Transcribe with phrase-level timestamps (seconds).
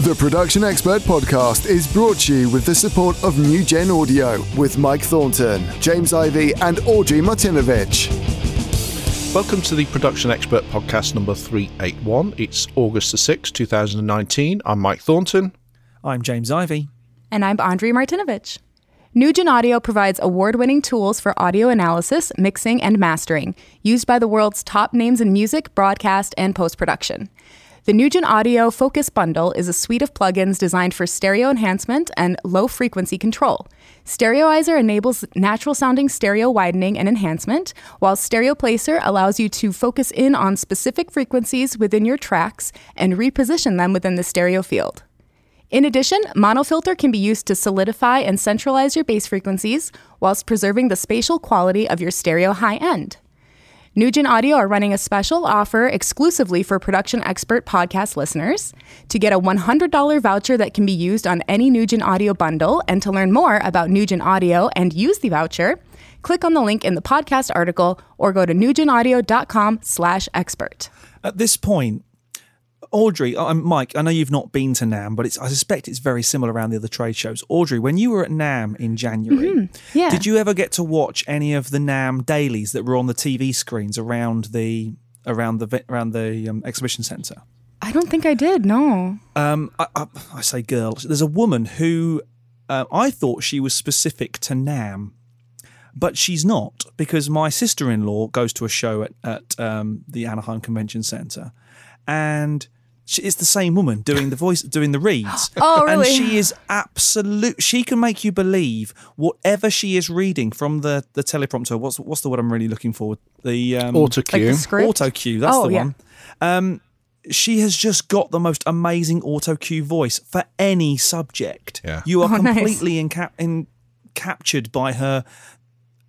[0.00, 4.78] The Production Expert podcast is brought to you with the support of NUGEN Audio with
[4.78, 8.08] Mike Thornton, James Ivey, and Audrey Martinovich.
[9.34, 12.32] Welcome to the Production Expert podcast number 381.
[12.38, 14.62] It's August the 6th, 2019.
[14.64, 15.54] I'm Mike Thornton.
[16.02, 16.88] I'm James Ivey.
[17.30, 18.56] And I'm Audrey Martinovich.
[19.14, 24.28] NUGEN Audio provides award winning tools for audio analysis, mixing, and mastering, used by the
[24.28, 27.28] world's top names in music, broadcast, and post production.
[27.90, 32.36] The NUGEN Audio Focus Bundle is a suite of plugins designed for stereo enhancement and
[32.44, 33.66] low frequency control.
[34.04, 40.12] Stereoizer enables natural sounding stereo widening and enhancement, while Stereo Placer allows you to focus
[40.12, 45.02] in on specific frequencies within your tracks and reposition them within the stereo field.
[45.68, 50.86] In addition, monofilter can be used to solidify and centralize your bass frequencies whilst preserving
[50.90, 53.16] the spatial quality of your stereo high end.
[53.96, 58.72] NUGEN Audio are running a special offer exclusively for Production Expert podcast listeners.
[59.08, 63.02] To get a $100 voucher that can be used on any NUGEN Audio bundle and
[63.02, 65.80] to learn more about NUGEN Audio and use the voucher,
[66.22, 70.88] click on the link in the podcast article or go to nugenaudio.com slash expert.
[71.24, 72.04] At this point,
[72.92, 73.94] Audrey, I'm Mike.
[73.94, 76.76] I know you've not been to NAMM, but I suspect it's very similar around the
[76.76, 77.44] other trade shows.
[77.48, 79.98] Audrey, when you were at NAMM in January, mm-hmm.
[79.98, 80.08] yeah.
[80.08, 83.14] did you ever get to watch any of the NAMM dailies that were on the
[83.14, 84.94] TV screens around the
[85.26, 87.42] around the around the um, exhibition centre?
[87.82, 88.66] I don't think I did.
[88.66, 89.18] No.
[89.36, 90.92] Um, I, I, I, say girl.
[90.94, 92.22] There's a woman who
[92.68, 95.12] uh, I thought she was specific to NAMM,
[95.94, 100.60] but she's not because my sister-in-law goes to a show at at um, the Anaheim
[100.60, 101.52] Convention Centre,
[102.10, 102.66] and
[103.04, 105.50] she, it's the same woman doing the voice, doing the reads.
[105.56, 105.92] oh, really?
[105.94, 107.62] And she is absolute.
[107.62, 111.78] She can make you believe whatever she is reading from the the teleprompter.
[111.78, 113.16] What's what's the word I'm really looking for?
[113.44, 114.52] The um, auto cue.
[114.52, 115.38] Like auto cue.
[115.40, 115.78] That's oh, the yeah.
[115.84, 115.94] one.
[116.40, 116.80] Um,
[117.30, 121.80] she has just got the most amazing auto cue voice for any subject.
[121.84, 122.02] Yeah.
[122.06, 122.54] You are Oh, nice.
[122.56, 123.66] completely enca- in,
[124.14, 125.24] captured by her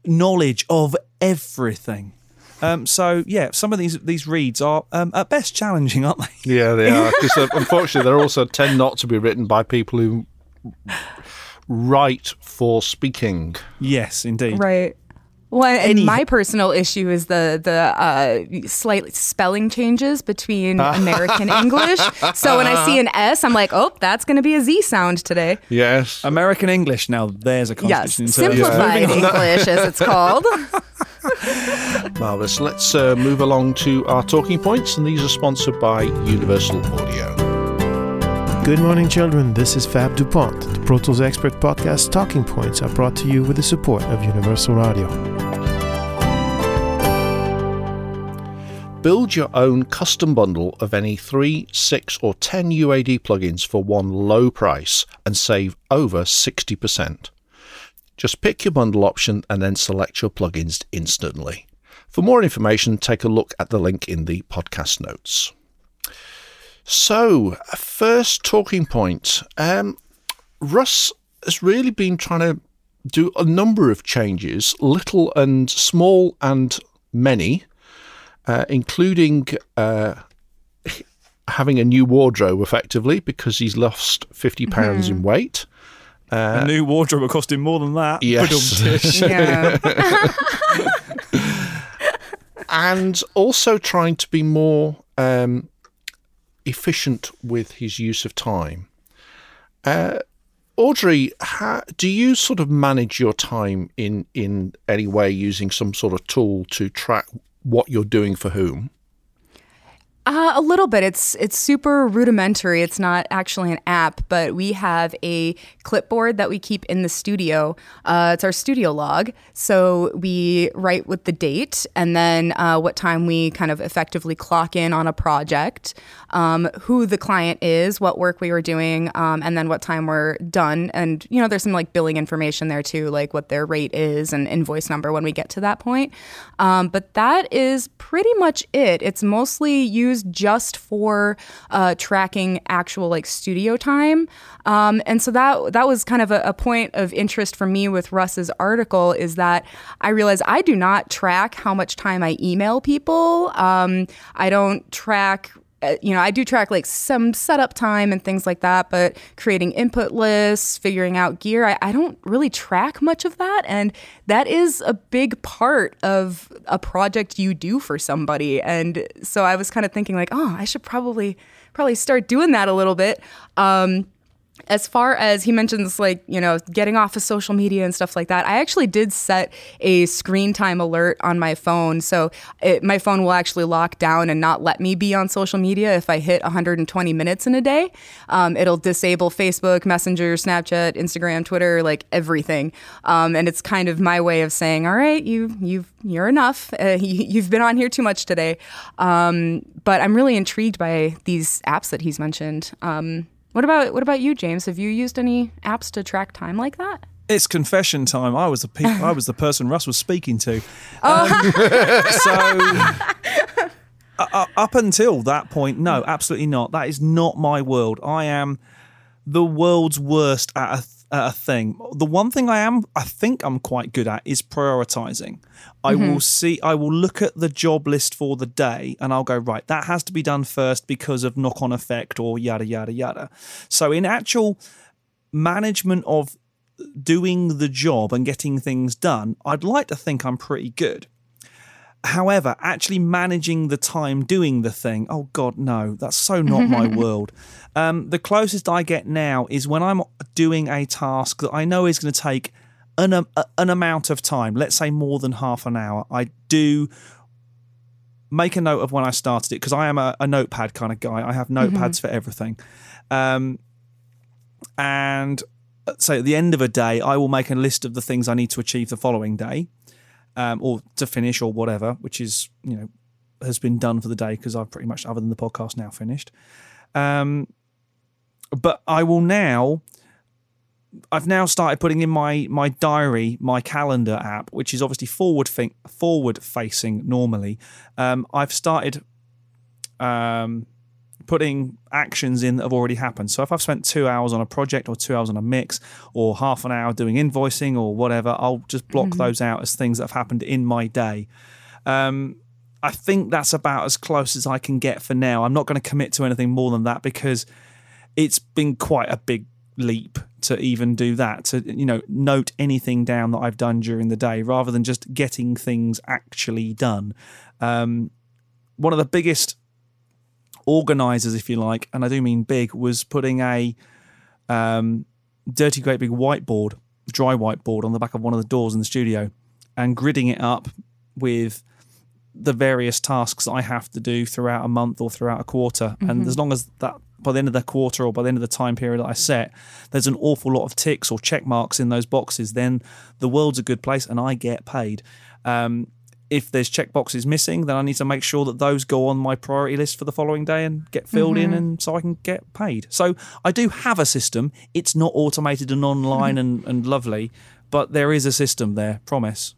[0.05, 2.13] knowledge of everything.
[2.61, 6.53] Um, so yeah, some of these these reads are um, at best challenging, aren't they?
[6.55, 7.11] Yeah, they are.
[7.21, 10.25] Because unfortunately, they also tend not to be written by people who
[11.67, 13.55] write for speaking.
[13.79, 14.59] Yes, indeed.
[14.59, 14.95] Right.
[15.49, 21.49] Well, and Any- my personal issue is the the uh, slight spelling changes between American
[21.49, 21.99] English.
[22.35, 24.81] So when I see an S, I'm like, oh, that's going to be a Z
[24.83, 25.57] sound today.
[25.67, 26.23] Yes.
[26.23, 27.09] American English.
[27.09, 28.25] Now there's a Yes, contradiction.
[28.25, 30.45] in simplified English, as it's called.
[32.19, 32.59] Marvellous.
[32.59, 37.35] Let's uh, move along to our talking points, and these are sponsored by Universal Audio.
[38.63, 39.53] Good morning, children.
[39.53, 40.61] This is Fab DuPont.
[40.61, 44.23] The Pro Tools Expert Podcast Talking Points are brought to you with the support of
[44.23, 45.07] Universal Audio.
[49.01, 54.09] Build your own custom bundle of any 3, 6, or 10 UAD plugins for one
[54.09, 57.31] low price and save over 60%.
[58.21, 61.65] Just pick your bundle option and then select your plugins instantly.
[62.07, 65.53] For more information, take a look at the link in the podcast notes.
[66.83, 69.41] So, first talking point.
[69.57, 69.97] Um,
[70.59, 71.11] Russ
[71.43, 72.61] has really been trying to
[73.07, 76.77] do a number of changes, little and small and
[77.11, 77.63] many,
[78.45, 80.13] uh, including uh,
[81.47, 85.65] having a new wardrobe effectively because he's lost 50 pounds in weight.
[86.31, 88.23] A new wardrobe will cost him more than that.
[88.23, 89.21] Yes.
[89.31, 89.77] Yeah.
[92.69, 95.69] and also trying to be more um,
[96.65, 98.87] efficient with his use of time.
[99.83, 100.19] Uh,
[100.77, 105.93] Audrey, how, do you sort of manage your time in in any way using some
[105.93, 107.27] sort of tool to track
[107.63, 108.89] what you're doing for whom?
[110.27, 111.03] Uh, a little bit.
[111.03, 112.83] It's it's super rudimentary.
[112.83, 117.09] It's not actually an app, but we have a clipboard that we keep in the
[117.09, 117.75] studio.
[118.05, 119.31] Uh, it's our studio log.
[119.53, 124.35] So we write with the date and then uh, what time we kind of effectively
[124.35, 125.95] clock in on a project,
[126.31, 130.07] um, who the client is, what work we were doing, um, and then what time
[130.07, 130.89] we're done.
[130.93, 134.33] And you know, there's some like billing information there too, like what their rate is
[134.33, 136.13] and invoice number when we get to that point.
[136.59, 139.01] Um, but that is pretty much it.
[139.01, 141.37] It's mostly used just for
[141.69, 144.27] uh, tracking actual like studio time.
[144.65, 147.87] Um, and so that that was kind of a, a point of interest for me
[147.87, 149.65] with Russ's article is that
[150.01, 153.51] I realized I do not track how much time I email people.
[153.55, 155.51] Um, I don't track
[156.01, 159.71] you know, I do track like some setup time and things like that, but creating
[159.71, 163.63] input lists, figuring out gear, I, I don't really track much of that.
[163.65, 163.93] And
[164.27, 168.61] that is a big part of a project you do for somebody.
[168.61, 171.37] And so I was kind of thinking like, oh, I should probably
[171.73, 173.21] probably start doing that a little bit.
[173.57, 174.07] Um,
[174.67, 178.15] as far as he mentions like you know getting off of social media and stuff
[178.15, 182.01] like that i actually did set a screen time alert on my phone.
[182.01, 182.31] So
[182.61, 185.95] it, my phone will actually lock down and not let me be on social media
[185.95, 187.91] if i hit 120 minutes in a day.
[188.29, 192.71] Um, it'll disable facebook messenger snapchat instagram twitter like everything.
[193.03, 196.73] Um, and it's kind of my way of saying all right you you've you're enough.
[196.79, 198.57] Uh, you, have been on here too much today.
[198.97, 202.71] Um, but i'm really intrigued by these apps that he's mentioned.
[202.81, 204.65] Um, what about what about you, James?
[204.65, 207.05] Have you used any apps to track time like that?
[207.27, 208.35] It's confession time.
[208.35, 210.61] I was the pe- I was the person Russ was speaking to.
[211.03, 211.29] Um,
[212.11, 212.33] so
[214.19, 216.71] uh, up until that point, no, absolutely not.
[216.71, 217.99] That is not my world.
[218.03, 218.59] I am
[219.25, 220.81] the world's worst at a
[221.11, 221.77] a thing.
[221.93, 225.39] The one thing I am, I think I'm quite good at is prioritizing.
[225.83, 226.13] I mm-hmm.
[226.13, 229.37] will see, I will look at the job list for the day and I'll go,
[229.37, 232.93] right, that has to be done first because of knock on effect or yada, yada,
[232.93, 233.29] yada.
[233.67, 234.57] So, in actual
[235.33, 236.37] management of
[237.01, 241.07] doing the job and getting things done, I'd like to think I'm pretty good.
[242.03, 246.87] However, actually managing the time doing the thing, oh God, no, that's so not my
[246.95, 247.31] world.
[247.75, 250.01] Um, the closest I get now is when I'm
[250.33, 252.51] doing a task that I know is going to take
[252.97, 253.27] an, um,
[253.57, 256.05] an amount of time, let's say more than half an hour.
[256.09, 256.89] I do
[258.31, 260.91] make a note of when I started it because I am a, a, notepad kind
[260.91, 261.27] of guy.
[261.27, 262.07] I have notepads mm-hmm.
[262.07, 262.57] for everything.
[263.11, 263.59] Um,
[264.77, 265.41] and
[265.85, 268.01] uh, so at the end of a day, I will make a list of the
[268.01, 269.67] things I need to achieve the following day
[270.35, 272.89] um, or to finish or whatever, which is you know
[273.41, 275.89] has been done for the day because I've pretty much other than the podcast now
[275.89, 276.31] finished.
[276.95, 277.47] Um,
[278.59, 279.81] but I will now.
[281.09, 285.47] I've now started putting in my my diary, my calendar app, which is obviously forward
[285.47, 287.57] think, forward facing normally.
[287.97, 289.01] Um, I've started
[290.01, 290.65] um,
[291.31, 293.31] putting actions in that have already happened.
[293.31, 295.79] So if I've spent two hours on a project or two hours on a mix
[296.13, 299.17] or half an hour doing invoicing or whatever, I'll just block mm-hmm.
[299.17, 301.29] those out as things that have happened in my day.
[301.85, 302.35] Um,
[302.83, 305.45] I think that's about as close as I can get for now.
[305.45, 307.45] I'm not going to commit to anything more than that because
[308.17, 309.45] it's been quite a big
[309.77, 314.09] leap to even do that to you know note anything down that I've done during
[314.09, 317.13] the day rather than just getting things actually done.
[317.61, 318.11] Um,
[318.75, 319.55] one of the biggest
[320.65, 323.75] organizers, if you like, and I do mean big, was putting a
[324.49, 325.05] um,
[325.51, 326.73] dirty, great big whiteboard,
[327.11, 329.31] dry whiteboard, on the back of one of the doors in the studio,
[329.77, 330.67] and gridding it up
[331.15, 331.63] with
[332.33, 335.95] the various tasks I have to do throughout a month or throughout a quarter.
[335.99, 336.09] Mm-hmm.
[336.09, 338.37] And as long as that by the end of the quarter or by the end
[338.37, 339.51] of the time period that I set,
[339.91, 342.81] there's an awful lot of ticks or check marks in those boxes, then
[343.19, 345.03] the world's a good place and I get paid.
[345.45, 345.87] Um,
[346.31, 349.35] if there's checkboxes missing, then I need to make sure that those go on my
[349.35, 351.51] priority list for the following day and get filled mm-hmm.
[351.51, 352.87] in, and so I can get paid.
[352.89, 354.53] So I do have a system.
[354.73, 357.31] It's not automated and online and, and lovely,
[357.69, 359.01] but there is a system there.
[359.05, 359.55] Promise.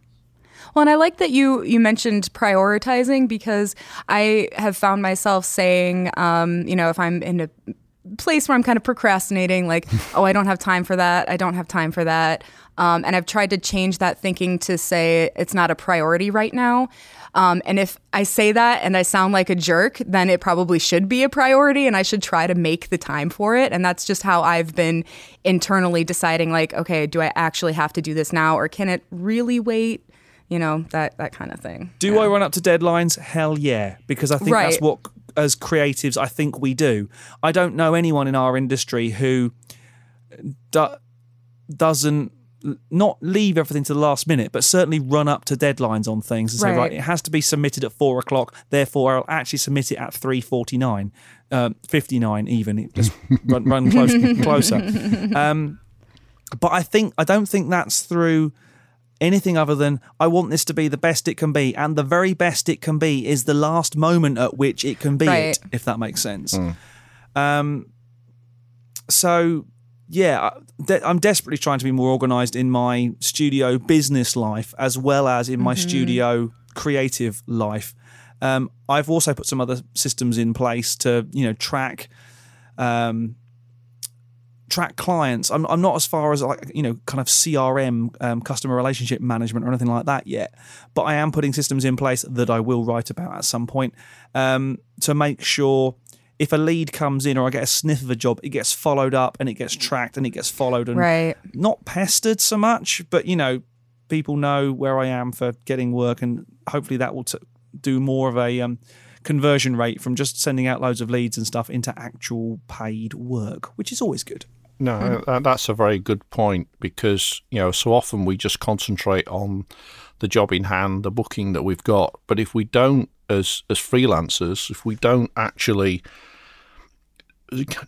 [0.73, 3.75] Well, and I like that you you mentioned prioritizing because
[4.09, 7.49] I have found myself saying, um, you know, if I'm in a
[8.17, 11.29] place where I'm kind of procrastinating, like, oh, I don't have time for that.
[11.29, 12.43] I don't have time for that.
[12.77, 16.53] Um, and I've tried to change that thinking to say it's not a priority right
[16.53, 16.89] now.
[17.35, 20.79] Um, and if I say that and I sound like a jerk, then it probably
[20.79, 23.71] should be a priority and I should try to make the time for it.
[23.71, 25.03] And that's just how I've been
[25.43, 29.03] internally deciding, like, okay, do I actually have to do this now or can it
[29.09, 30.07] really wait?
[30.49, 31.91] You know, that, that kind of thing.
[31.97, 32.19] Do yeah.
[32.19, 33.17] I run up to deadlines?
[33.17, 33.97] Hell yeah.
[34.05, 34.69] Because I think right.
[34.69, 34.99] that's what,
[35.37, 37.09] as creatives, I think we do.
[37.41, 39.53] I don't know anyone in our industry who
[40.71, 40.87] do,
[41.75, 42.31] doesn't
[42.89, 46.53] not leave everything to the last minute, but certainly run up to deadlines on things
[46.53, 48.55] and say, right, right it has to be submitted at four o'clock.
[48.69, 51.11] Therefore, I'll actually submit it at three forty nine,
[51.51, 52.89] um, fifty nine even.
[52.93, 53.11] Just
[53.45, 54.75] run, run close, closer.
[55.35, 55.79] Um,
[56.59, 58.53] but I think I don't think that's through
[59.23, 62.03] anything other than I want this to be the best it can be, and the
[62.03, 65.57] very best it can be is the last moment at which it can be right.
[65.57, 66.53] it, if that makes sense.
[66.53, 66.75] Mm.
[67.35, 67.89] Um,
[69.09, 69.65] so
[70.09, 70.51] yeah,
[71.03, 75.49] I'm desperately trying to be more organized in my studio business life as well as
[75.49, 75.89] in my mm-hmm.
[75.89, 77.95] studio creative life.
[78.41, 82.09] Um, I've also put some other systems in place to, you know, track
[82.77, 83.35] um,
[84.69, 85.51] track clients.
[85.51, 89.21] I'm, I'm not as far as like you know, kind of CRM, um, customer relationship
[89.21, 90.53] management, or anything like that yet.
[90.93, 93.93] But I am putting systems in place that I will write about at some point
[94.35, 95.95] um, to make sure
[96.39, 98.73] if a lead comes in or I get a sniff of a job, it gets
[98.73, 101.37] followed up and it gets tracked and it gets followed and Right.
[101.53, 103.61] not pestered so much, but you know,
[104.09, 107.37] people know where I am for getting work, and hopefully that will t-
[107.79, 108.79] do more of a um,
[109.23, 113.77] conversion rate from just sending out loads of leads and stuff into actual paid work,
[113.77, 114.45] which is always good.
[114.79, 119.27] No, uh, that's a very good point because you know so often we just concentrate
[119.27, 119.65] on
[120.19, 123.77] the job in hand, the booking that we've got, but if we don't, as as
[123.77, 126.03] freelancers, if we don't actually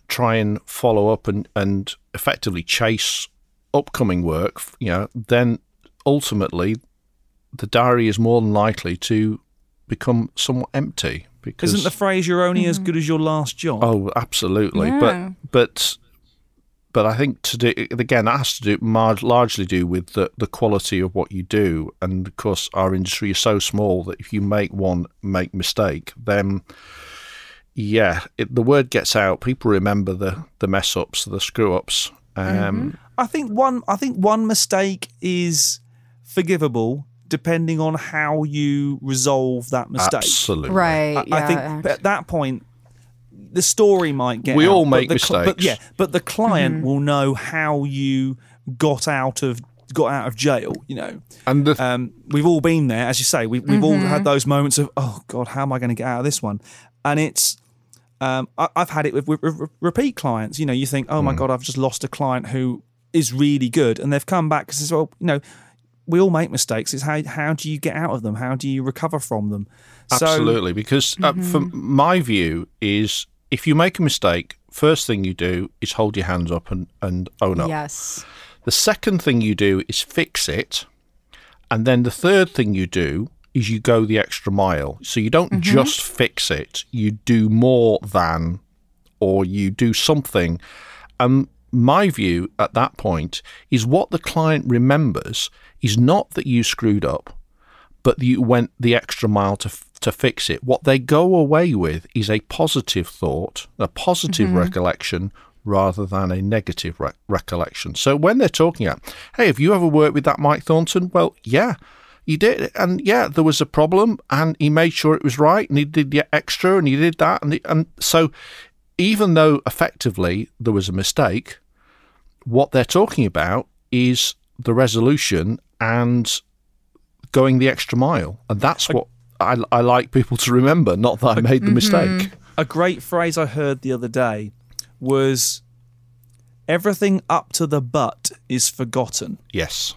[0.08, 3.28] try and follow up and and effectively chase
[3.74, 5.58] upcoming work, you know, then
[6.06, 6.76] ultimately
[7.56, 9.40] the diary is more than likely to
[9.88, 13.82] become somewhat empty because Isn't the phrase "you're only as good as your last job"?
[13.82, 14.88] Oh, absolutely.
[14.88, 15.00] Yeah.
[15.00, 15.98] But but
[16.92, 20.30] but I think to do again that has to do mar- largely do with the
[20.36, 24.18] the quality of what you do, and of course our industry is so small that
[24.18, 26.62] if you make one make mistake, then
[27.74, 29.40] yeah, it, the word gets out.
[29.40, 32.10] People remember the the mess ups, the screw ups.
[32.34, 33.82] Um, I think one.
[33.86, 35.80] I think one mistake is
[36.24, 40.14] forgivable depending on how you resolve that mistake.
[40.14, 40.70] Absolutely.
[40.70, 41.16] Right.
[41.16, 41.36] I, yeah.
[41.36, 42.64] I think at that point,
[43.52, 44.56] the story might get.
[44.56, 45.64] We out, all but make the cl- but mistakes.
[45.82, 46.86] yeah, but the client Mm-hmm.
[46.86, 48.36] will know how you
[48.78, 49.60] got out of
[49.94, 50.72] got out of jail.
[50.88, 53.46] You know, And the, um, we've all been there, as you say.
[53.46, 54.06] We, we've all Mm-hmm.
[54.06, 56.42] had those moments of, oh God, how am I going to get out of this
[56.42, 56.60] one?
[57.04, 57.56] And it's.
[58.18, 60.58] Um, I, I've had it with, with, with repeat clients.
[60.58, 63.68] You know, you think, oh my God, I've just lost a client who is really
[63.68, 65.40] good, and they've come back because, it's well, you know,
[66.06, 66.94] we all make mistakes.
[66.94, 68.36] It's how how do you get out of them?
[68.36, 69.66] How do you recover from them?
[70.12, 71.42] So, Absolutely, because uh, mm-hmm.
[71.42, 76.16] from my view is if you make a mistake, first thing you do is hold
[76.16, 77.68] your hands up and, and own up.
[77.68, 78.24] yes.
[78.64, 80.86] The second thing you do is fix it,
[81.70, 84.98] and then the third thing you do is you go the extra mile.
[85.02, 85.60] So you don't mm-hmm.
[85.60, 88.60] just fix it; you do more than,
[89.20, 90.60] or you do something.
[91.18, 95.50] And my view at that point is what the client remembers
[95.86, 97.24] is not that you screwed up,
[98.02, 100.62] but you went the extra mile to to fix it.
[100.62, 104.64] What they go away with is a positive thought, a positive mm-hmm.
[104.64, 105.32] recollection,
[105.64, 107.94] rather than a negative re- recollection.
[107.94, 109.02] So when they're talking about,
[109.36, 111.10] hey, have you ever worked with that Mike Thornton?
[111.14, 111.74] Well, yeah.
[112.26, 115.68] He did, and yeah, there was a problem, and he made sure it was right,
[115.68, 118.32] and he did the extra, and he did that, and he, and so,
[118.98, 121.58] even though effectively there was a mistake,
[122.44, 126.40] what they're talking about is the resolution and
[127.32, 128.40] going the extra mile.
[128.48, 129.08] And that's what
[129.40, 132.30] I, I like people to remember, not that I made the mistake.
[132.56, 134.52] a great phrase I heard the other day
[135.00, 135.62] was
[136.68, 139.38] everything up to the but is forgotten.
[139.52, 139.94] Yes.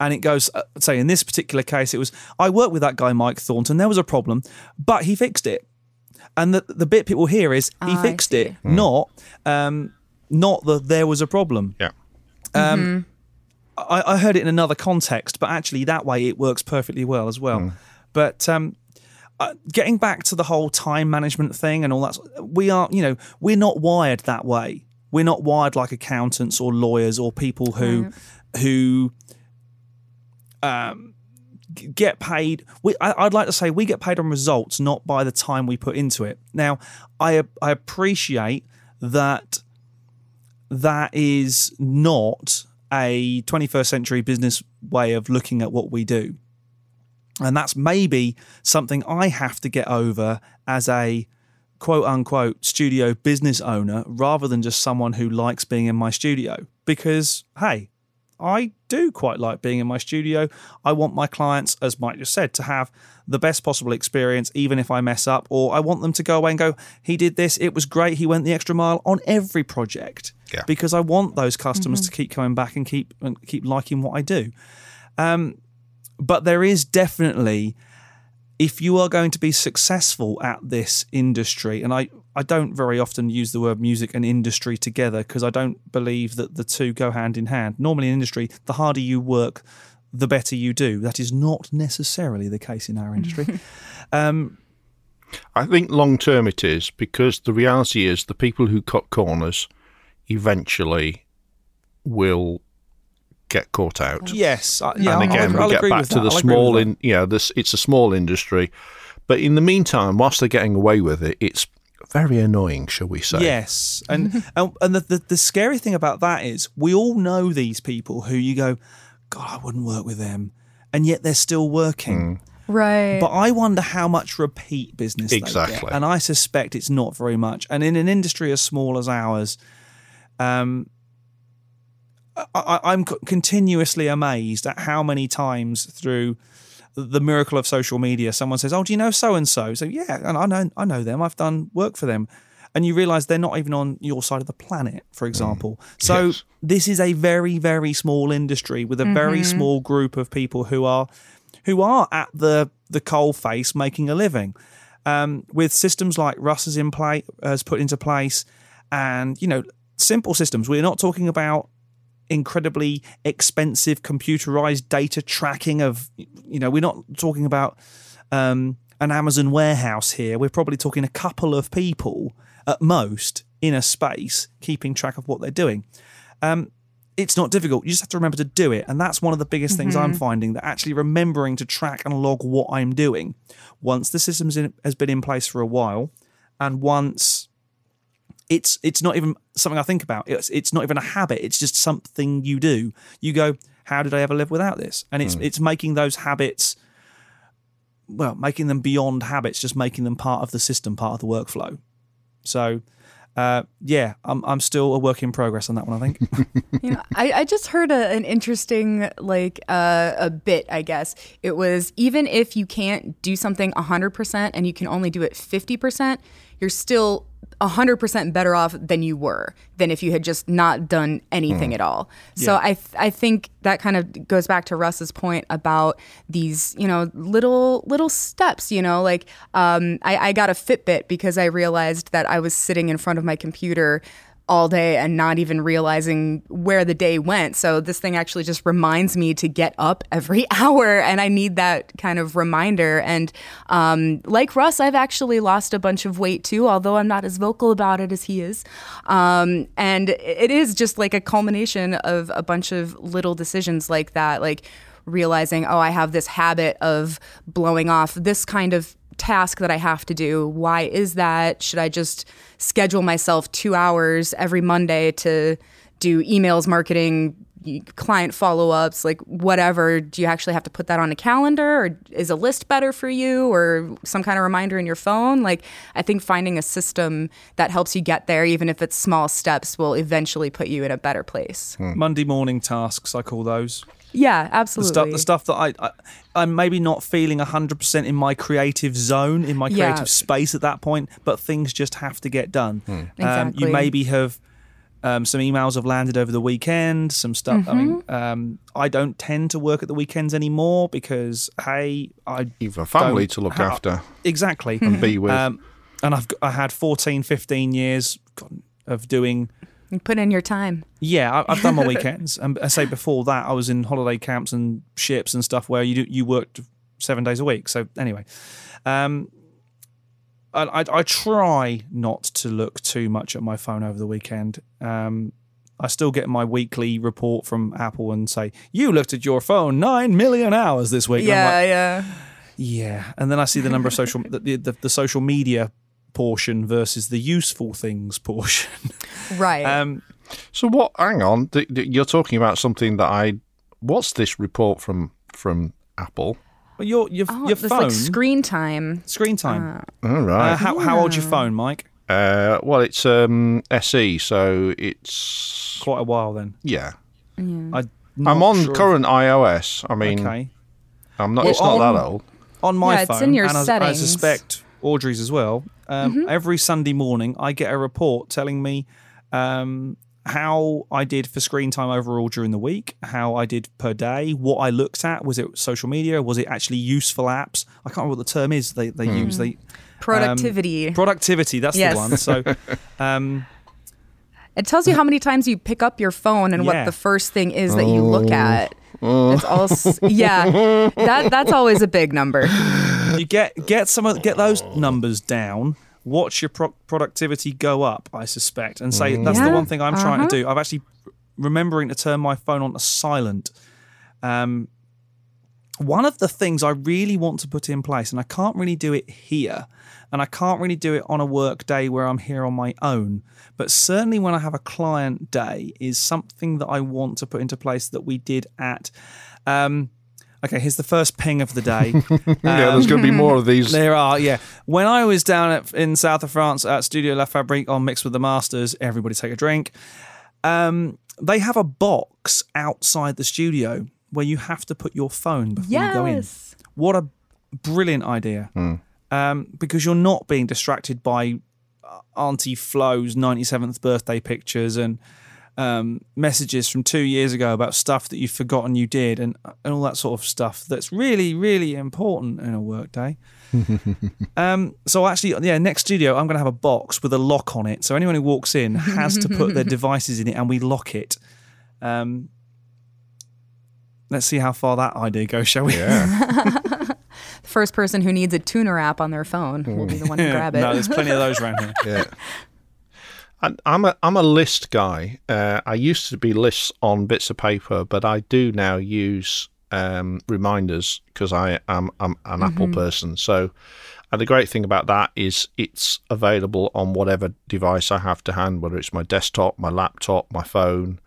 [0.00, 2.96] And it goes, uh, say, in this particular case, it was I worked with that
[2.96, 3.76] guy, Mike Thornton.
[3.76, 4.42] There was a problem,
[4.78, 5.66] but he fixed it.
[6.36, 8.40] And the, the bit people hear is he Ah, I fixed see.
[8.40, 9.08] it, not
[9.46, 9.94] um,
[10.30, 11.76] not that there was a problem.
[11.78, 11.90] Yeah.
[13.76, 17.28] I, I heard it in another context, but actually that way it works perfectly well
[17.28, 17.72] as well.
[18.12, 18.76] But um,
[19.40, 23.02] uh, getting back to the whole time management thing and all that, we are, you
[23.02, 24.84] know, we're not wired that way.
[25.10, 28.10] We're not wired like accountants or lawyers or people who
[28.60, 29.12] who
[30.62, 31.14] um,
[31.72, 32.64] g- get paid.
[32.82, 35.66] We, I, I'd like to say we get paid on results, not by the time
[35.66, 36.38] we put into it.
[36.52, 36.78] Now,
[37.20, 38.64] I I appreciate
[39.00, 39.62] that
[40.70, 42.64] that is not
[42.94, 46.36] a 21st century business way of looking at what we do.
[47.40, 51.26] And that's maybe something I have to get over as a
[51.80, 56.66] quote unquote studio business owner rather than just someone who likes being in my studio.
[56.84, 57.90] Because, hey,
[58.38, 60.48] I do quite like being in my studio.
[60.84, 62.92] I want my clients, as Mike just said, to have
[63.26, 66.36] the best possible experience, even if I mess up, or I want them to go
[66.36, 69.20] away and go, he did this, it was great, he went the extra mile on
[69.26, 70.32] every project.
[70.54, 70.62] Yeah.
[70.66, 74.12] Because I want those customers to keep coming back and keep and keep liking what
[74.12, 74.50] I do.
[75.18, 75.58] Um,
[76.18, 77.74] but there is definitely
[78.58, 83.00] if you are going to be successful at this industry, and I, I don't very
[83.00, 86.92] often use the word music and industry together because I don't believe that the two
[86.92, 87.76] go hand in hand.
[87.78, 89.62] Normally, in industry, the harder you work,
[90.12, 91.00] the better you do.
[91.00, 93.58] That is not necessarily the case in our industry.
[94.12, 94.58] um,
[95.56, 99.68] I think long term it is because the reality is the people who cut corners
[100.28, 101.24] eventually
[102.04, 102.60] will
[103.48, 104.32] get caught out.
[104.32, 106.20] yes, I, yeah, and again, I'll, I'll we get back to that.
[106.20, 106.90] the I'll small with that.
[106.90, 108.70] in you know this it's a small industry,
[109.26, 111.66] but in the meantime, whilst they're getting away with it, it's
[112.10, 113.40] very annoying, shall we say?
[113.40, 117.52] Yes, and and, and the, the the scary thing about that is we all know
[117.52, 118.78] these people who you go,
[119.30, 120.52] God, I wouldn't work with them,
[120.92, 122.36] and yet they're still working.
[122.36, 122.50] Hmm.
[122.66, 123.18] Right.
[123.20, 125.48] But I wonder how much repeat business they get.
[125.48, 125.92] Exactly.
[125.92, 127.66] and I suspect it's not very much.
[127.68, 129.58] And in an industry as small as ours,
[130.38, 130.88] um,
[132.54, 136.36] I, I'm continuously amazed at how many times through
[136.96, 139.84] the miracle of social media, someone says, "Oh, do you know so and so?" So
[139.84, 141.22] yeah, and I know I know them.
[141.22, 142.26] I've done work for them,
[142.74, 145.80] and you realise they're not even on your side of the planet, for example.
[145.98, 146.44] So Yes.
[146.62, 150.84] this is a very very small industry with a very small group of people who
[150.84, 151.06] are
[151.66, 154.54] who are at the the coal face making a living.
[155.06, 158.44] Um, with systems like Russ has in play has put into place,
[158.90, 159.62] and you know
[159.96, 160.68] simple systems.
[160.68, 161.68] We're not talking about
[162.30, 167.78] incredibly expensive computerized data tracking of you know we're not talking about
[168.32, 170.38] um, an Amazon warehouse here.
[170.38, 172.32] We're probably talking a couple of people
[172.66, 175.84] at most in a space keeping track of what they're doing.
[176.42, 176.70] Um,
[177.16, 177.84] it's not difficult.
[177.84, 178.86] You just have to remember to do it.
[178.88, 182.14] And that's one of the biggest things I'm finding that actually remembering to track and
[182.14, 183.34] log what I'm doing
[183.80, 184.50] once the system
[184.84, 186.10] has been in place for a while
[186.60, 187.48] and once
[188.48, 190.28] it's it's not even something I think about.
[190.28, 191.44] It's it's not even a habit.
[191.44, 192.92] It's just something you do.
[193.20, 195.04] You go, how did I ever live without this?
[195.10, 196.76] And it's it's making those habits
[198.08, 201.26] well, making them beyond habits, just making them part of the system, part of the
[201.26, 201.78] workflow.
[202.42, 202.82] So
[203.36, 206.02] uh, yeah, I'm I'm still a work in progress on that one.
[206.02, 206.18] I think.
[206.82, 210.66] You know, I, I just heard a, an interesting like uh, a bit.
[210.68, 215.08] I guess it was even if you can't do something 100% and you can only
[215.08, 216.18] do it 50%,
[216.60, 217.26] you're still
[217.60, 221.80] 100% better off than you were than if you had just not done anything at
[221.80, 222.08] all.
[222.34, 226.74] So I th- I think that kind of goes back to Russ's point about these,
[226.78, 231.38] you know, little little steps, you know, like um, I, I got a Fitbit because
[231.38, 234.02] I realized that I was sitting in front of my computer
[234.46, 237.56] all day and not even realizing where the day went.
[237.56, 241.56] So this thing actually just reminds me to get up every hour, and I need
[241.56, 243.00] that kind of reminder.
[243.00, 243.32] And
[243.68, 247.38] um, like Russ, I've actually lost a bunch of weight too, although I'm not as
[247.38, 248.64] vocal about it as he is.
[249.06, 254.12] Um, and it is just like a culmination of a bunch of little decisions like
[254.12, 254.68] that, like
[255.06, 259.76] realizing, oh, I have this habit of blowing off this kind of task that I
[259.76, 260.48] have to do.
[260.48, 261.62] Why is that?
[261.62, 262.28] Should I just
[262.58, 265.56] schedule myself two hours every Monday to
[266.00, 267.36] do emails, marketing,
[267.96, 270.00] client follow ups, like whatever?
[270.00, 272.92] Do you actually have to put that on a calendar or is a list better
[272.92, 275.42] for you or some kind of reminder in your phone?
[275.42, 275.62] Like,
[275.94, 279.78] I think finding a system that helps you get there, even if it's small steps,
[279.78, 281.74] will eventually put you in a better place.
[281.76, 281.98] Hmm.
[281.98, 283.84] Monday morning tasks, I call those.
[284.14, 284.92] Yeah, The absolutely.
[284.92, 285.90] stuff, the stuff that I, I,
[286.36, 289.86] I'm maybe not feeling 100% in my creative zone, in my Yeah.
[289.90, 292.82] creative space at that point, but things just have to get done.
[292.88, 293.66] Um, Exactly.
[293.66, 294.38] you maybe have
[295.02, 297.68] um, some emails have landed over the weekend, some stuff.
[297.68, 298.14] I mean, Mm-hmm.
[298.14, 302.86] um, I don't tend to work at the weekends anymore because, hey, I You've a
[302.86, 304.78] family to look ha- after exactly.
[304.80, 305.30] and be with.
[305.32, 305.60] Um,
[306.02, 308.18] and I've I had 14, 15 years
[308.86, 309.50] of doing
[309.90, 310.84] You put in your time.
[311.00, 314.18] yeah, I, I've done my weekends, and I say before that I was in holiday
[314.18, 316.60] camps and ships and stuff where you do, you worked
[316.98, 317.68] seven days a week.
[317.68, 318.24] So anyway,
[318.86, 319.28] um,
[320.52, 324.60] I, I, I try not to look too much at my phone over the weekend.
[324.80, 325.32] Um,
[325.78, 329.80] I still get my weekly report from Apple and say you looked at your phone
[329.80, 331.24] nine million hours this week.
[331.24, 332.04] I'm like, yeah.
[332.56, 335.72] yeah, and then I see the number of social the, the, the social media
[336.14, 338.70] portion versus the useful things portion.
[339.38, 339.64] Right.
[339.64, 340.02] Um,
[340.52, 340.92] so what?
[340.98, 343.34] Hang on, th- th- you're talking about something that I.
[343.80, 346.36] What's this report from from Apple?
[346.78, 349.02] Well, your your oh, your phone like screen time.
[349.06, 349.84] screen time.
[350.02, 350.52] All right.
[350.52, 351.86] Uh, how how old's your phone, Mike?
[352.08, 356.54] Uh, well, it's um, SE, so it's Quite a while then.
[356.62, 356.92] yeah.
[357.38, 357.84] I
[358.26, 359.84] I'm on current iOS.
[359.88, 360.50] I mean, Okay.
[361.18, 361.44] I'm not.
[361.44, 362.22] Well, it's not on- that old.
[362.62, 365.64] On my Yeah, it's phone, in your and I, I suspect Audrey's as well.
[365.88, 368.86] Um, Every Sunday morning, I get a report telling me
[369.32, 373.92] um, how I did for screen time overall during the week, how I did per
[373.94, 375.24] day, what I looked at.
[375.24, 376.22] Was it social media?
[376.22, 377.66] Was it actually useful apps?
[377.84, 379.36] I can't remember what the term is they, they use.
[379.38, 379.56] They
[380.00, 380.90] Productivity.
[380.92, 381.60] productivity.
[381.60, 381.94] That's Yes.
[381.94, 382.16] the one.
[382.16, 382.42] So.
[382.98, 383.46] Um,
[384.56, 386.72] It tells you how many times you pick up your phone and Yeah.
[386.72, 388.74] what the first thing is that you look at.
[389.02, 390.90] It's all s- yeah.
[390.96, 392.46] That that's always a big number.
[393.18, 395.76] you get get some of get those numbers down
[396.06, 399.80] watch your pro- productivity go up i suspect and say that's the Yeah, one thing
[399.80, 400.28] i'm trying uh-huh.
[400.28, 400.82] to do i've actually
[401.38, 403.50] remembering to turn my phone on to silent
[404.22, 404.68] um
[405.78, 408.76] one of the things I really want to put in place, and I can't really
[408.76, 409.66] do it here,
[410.12, 412.74] and I can't really do it on a work day where I'm here on my
[412.80, 413.22] own,
[413.56, 417.40] but certainly when I have a client day, is something that I want to put
[417.40, 418.90] into place that we did at.
[419.46, 419.90] Um,
[420.44, 421.94] Okay, here's the first ping of the day.
[422.26, 423.72] yeah, there's going to be more of these.
[423.72, 424.36] There are, yeah.
[424.66, 428.04] When I was down at, in south of France at Studio La Fabrique on Mix
[428.04, 429.70] with the Masters, everybody take a drink.
[430.42, 435.54] Um, they have a box outside the studio where you have to put your phone
[435.54, 436.16] before you go in.
[436.16, 436.56] Yes.
[436.74, 437.06] What a
[437.62, 438.50] brilliant idea!
[439.10, 441.40] Um, because you're not being distracted by
[441.84, 444.98] uh, Auntie Flo's 97th birthday pictures and
[445.56, 449.72] um, messages from two years ago about stuff that you've forgotten you did and, and
[449.72, 453.16] all that sort of stuff that's really, really important in a workday.
[454.36, 457.54] um, so actually, yeah, next studio, I'm going to have a box with a lock
[457.54, 457.84] on it.
[457.84, 460.94] So anyone who walks in has to put their devices in it and we lock
[460.94, 461.18] it.
[461.80, 462.30] Um,
[464.14, 465.74] let's see how far that idea goes, shall we?
[465.74, 466.88] Yeah.
[467.42, 470.18] The first person who needs a tuner app on their phone will be the one
[470.18, 470.60] to grab it.
[470.60, 471.72] no, there's plenty of those around here.
[471.86, 472.04] yeah.
[473.42, 475.20] And I'm a I'm a list guy.
[475.28, 479.48] Uh, I used to be lists on bits of paper, but I do now use
[479.70, 483.18] um, reminders because I am I'm an Apple person.
[483.18, 483.50] So,
[484.10, 488.32] and the great thing about that is it's available on whatever device I have to
[488.32, 490.98] hand, whether it's my desktop, my laptop, my phone,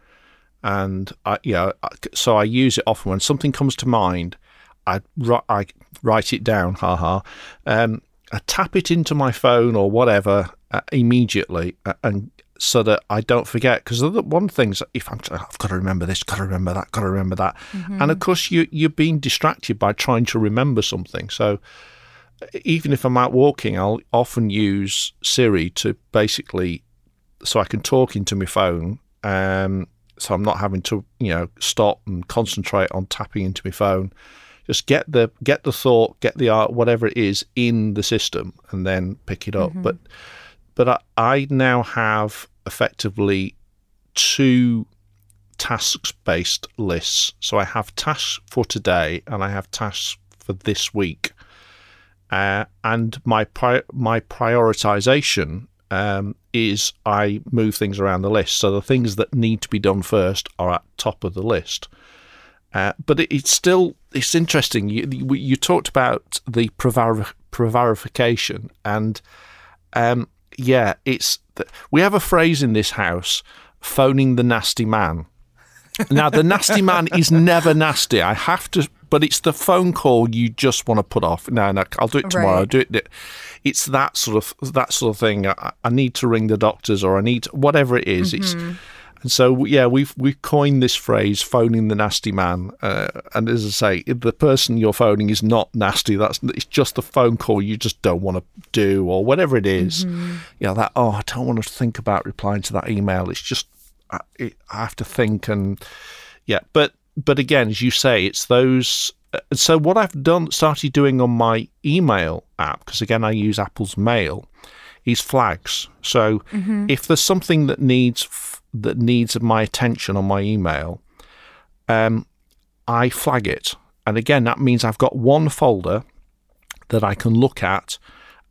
[0.63, 1.73] and I you know
[2.13, 4.37] so I use it often when something comes to mind.
[4.85, 5.01] I
[5.49, 5.65] I
[6.03, 7.21] write it down, haha.
[7.65, 13.03] Um, I tap it into my phone or whatever uh, immediately, uh, and so that
[13.09, 13.83] I don't forget.
[13.83, 16.91] Because the one thing's if I'm, I've got to remember this, got to remember that,
[16.91, 17.55] got to remember that,
[18.01, 21.29] and of course you you're being distracted by trying to remember something.
[21.29, 21.59] So
[22.63, 26.83] even if I'm out walking, I'll often use Siri to basically
[27.43, 28.99] so I can talk into my phone.
[29.23, 29.87] Um,
[30.19, 34.11] so I'm not having to you know stop and concentrate on tapping into my phone
[34.67, 38.53] just get the get the thought, get the art, whatever it is, in the system,
[38.71, 39.71] and then pick it up.
[39.75, 39.95] But
[40.75, 43.55] but I, I now have effectively
[44.13, 44.85] two
[45.57, 47.33] tasks based lists.
[47.39, 51.31] So I have tasks for today, and I have tasks for this week.
[52.29, 58.57] Uh, and my pri- my prioritization um, is I move things around the list.
[58.57, 61.87] So the things that need to be done first are at top of the list.
[62.73, 64.89] Uh, but it, it's still it's interesting.
[64.89, 69.21] You, you talked about the prevar- prevarification, and
[69.93, 71.39] um, yeah, it's
[71.91, 73.41] we have a phrase in this house:
[73.79, 75.25] phoning the nasty man.
[76.11, 78.21] Now the nasty man is never nasty.
[78.21, 81.49] I have to, but it's the phone call you just want to put off.
[81.49, 82.53] No, no, I'll do it tomorrow.
[82.53, 82.59] Right.
[82.59, 83.09] I'll do it.
[83.63, 85.47] It's that sort of that sort of thing.
[85.47, 88.33] I, I need to ring the doctors, or I need whatever it is.
[88.33, 88.55] It's
[89.21, 93.65] and so, yeah, we've we've coined this phrase "phoning the nasty man." Uh, and as
[93.65, 97.37] I say, if the person you're phoning is not nasty, that's it's just the phone
[97.37, 100.03] call you just don't want to do, or whatever it is.
[100.03, 100.91] You know that.
[100.95, 103.29] Oh, I don't want to think about replying to that email.
[103.29, 103.67] It's just
[104.11, 105.83] I, it, I have to think and
[106.45, 106.59] yeah.
[106.73, 109.11] But but again, as you say, it's those.
[109.33, 113.59] uh, So what I've done, started doing on my email app, because again I use
[113.59, 114.45] Apple's Mail,
[115.05, 115.87] is flags.
[116.01, 116.41] So
[116.89, 121.01] if there's something that needs f- that needs my attention on my email,
[121.87, 122.25] um,
[122.87, 123.73] I flag it.
[124.05, 126.03] And again, that means I've got one folder
[126.89, 127.97] that I can look at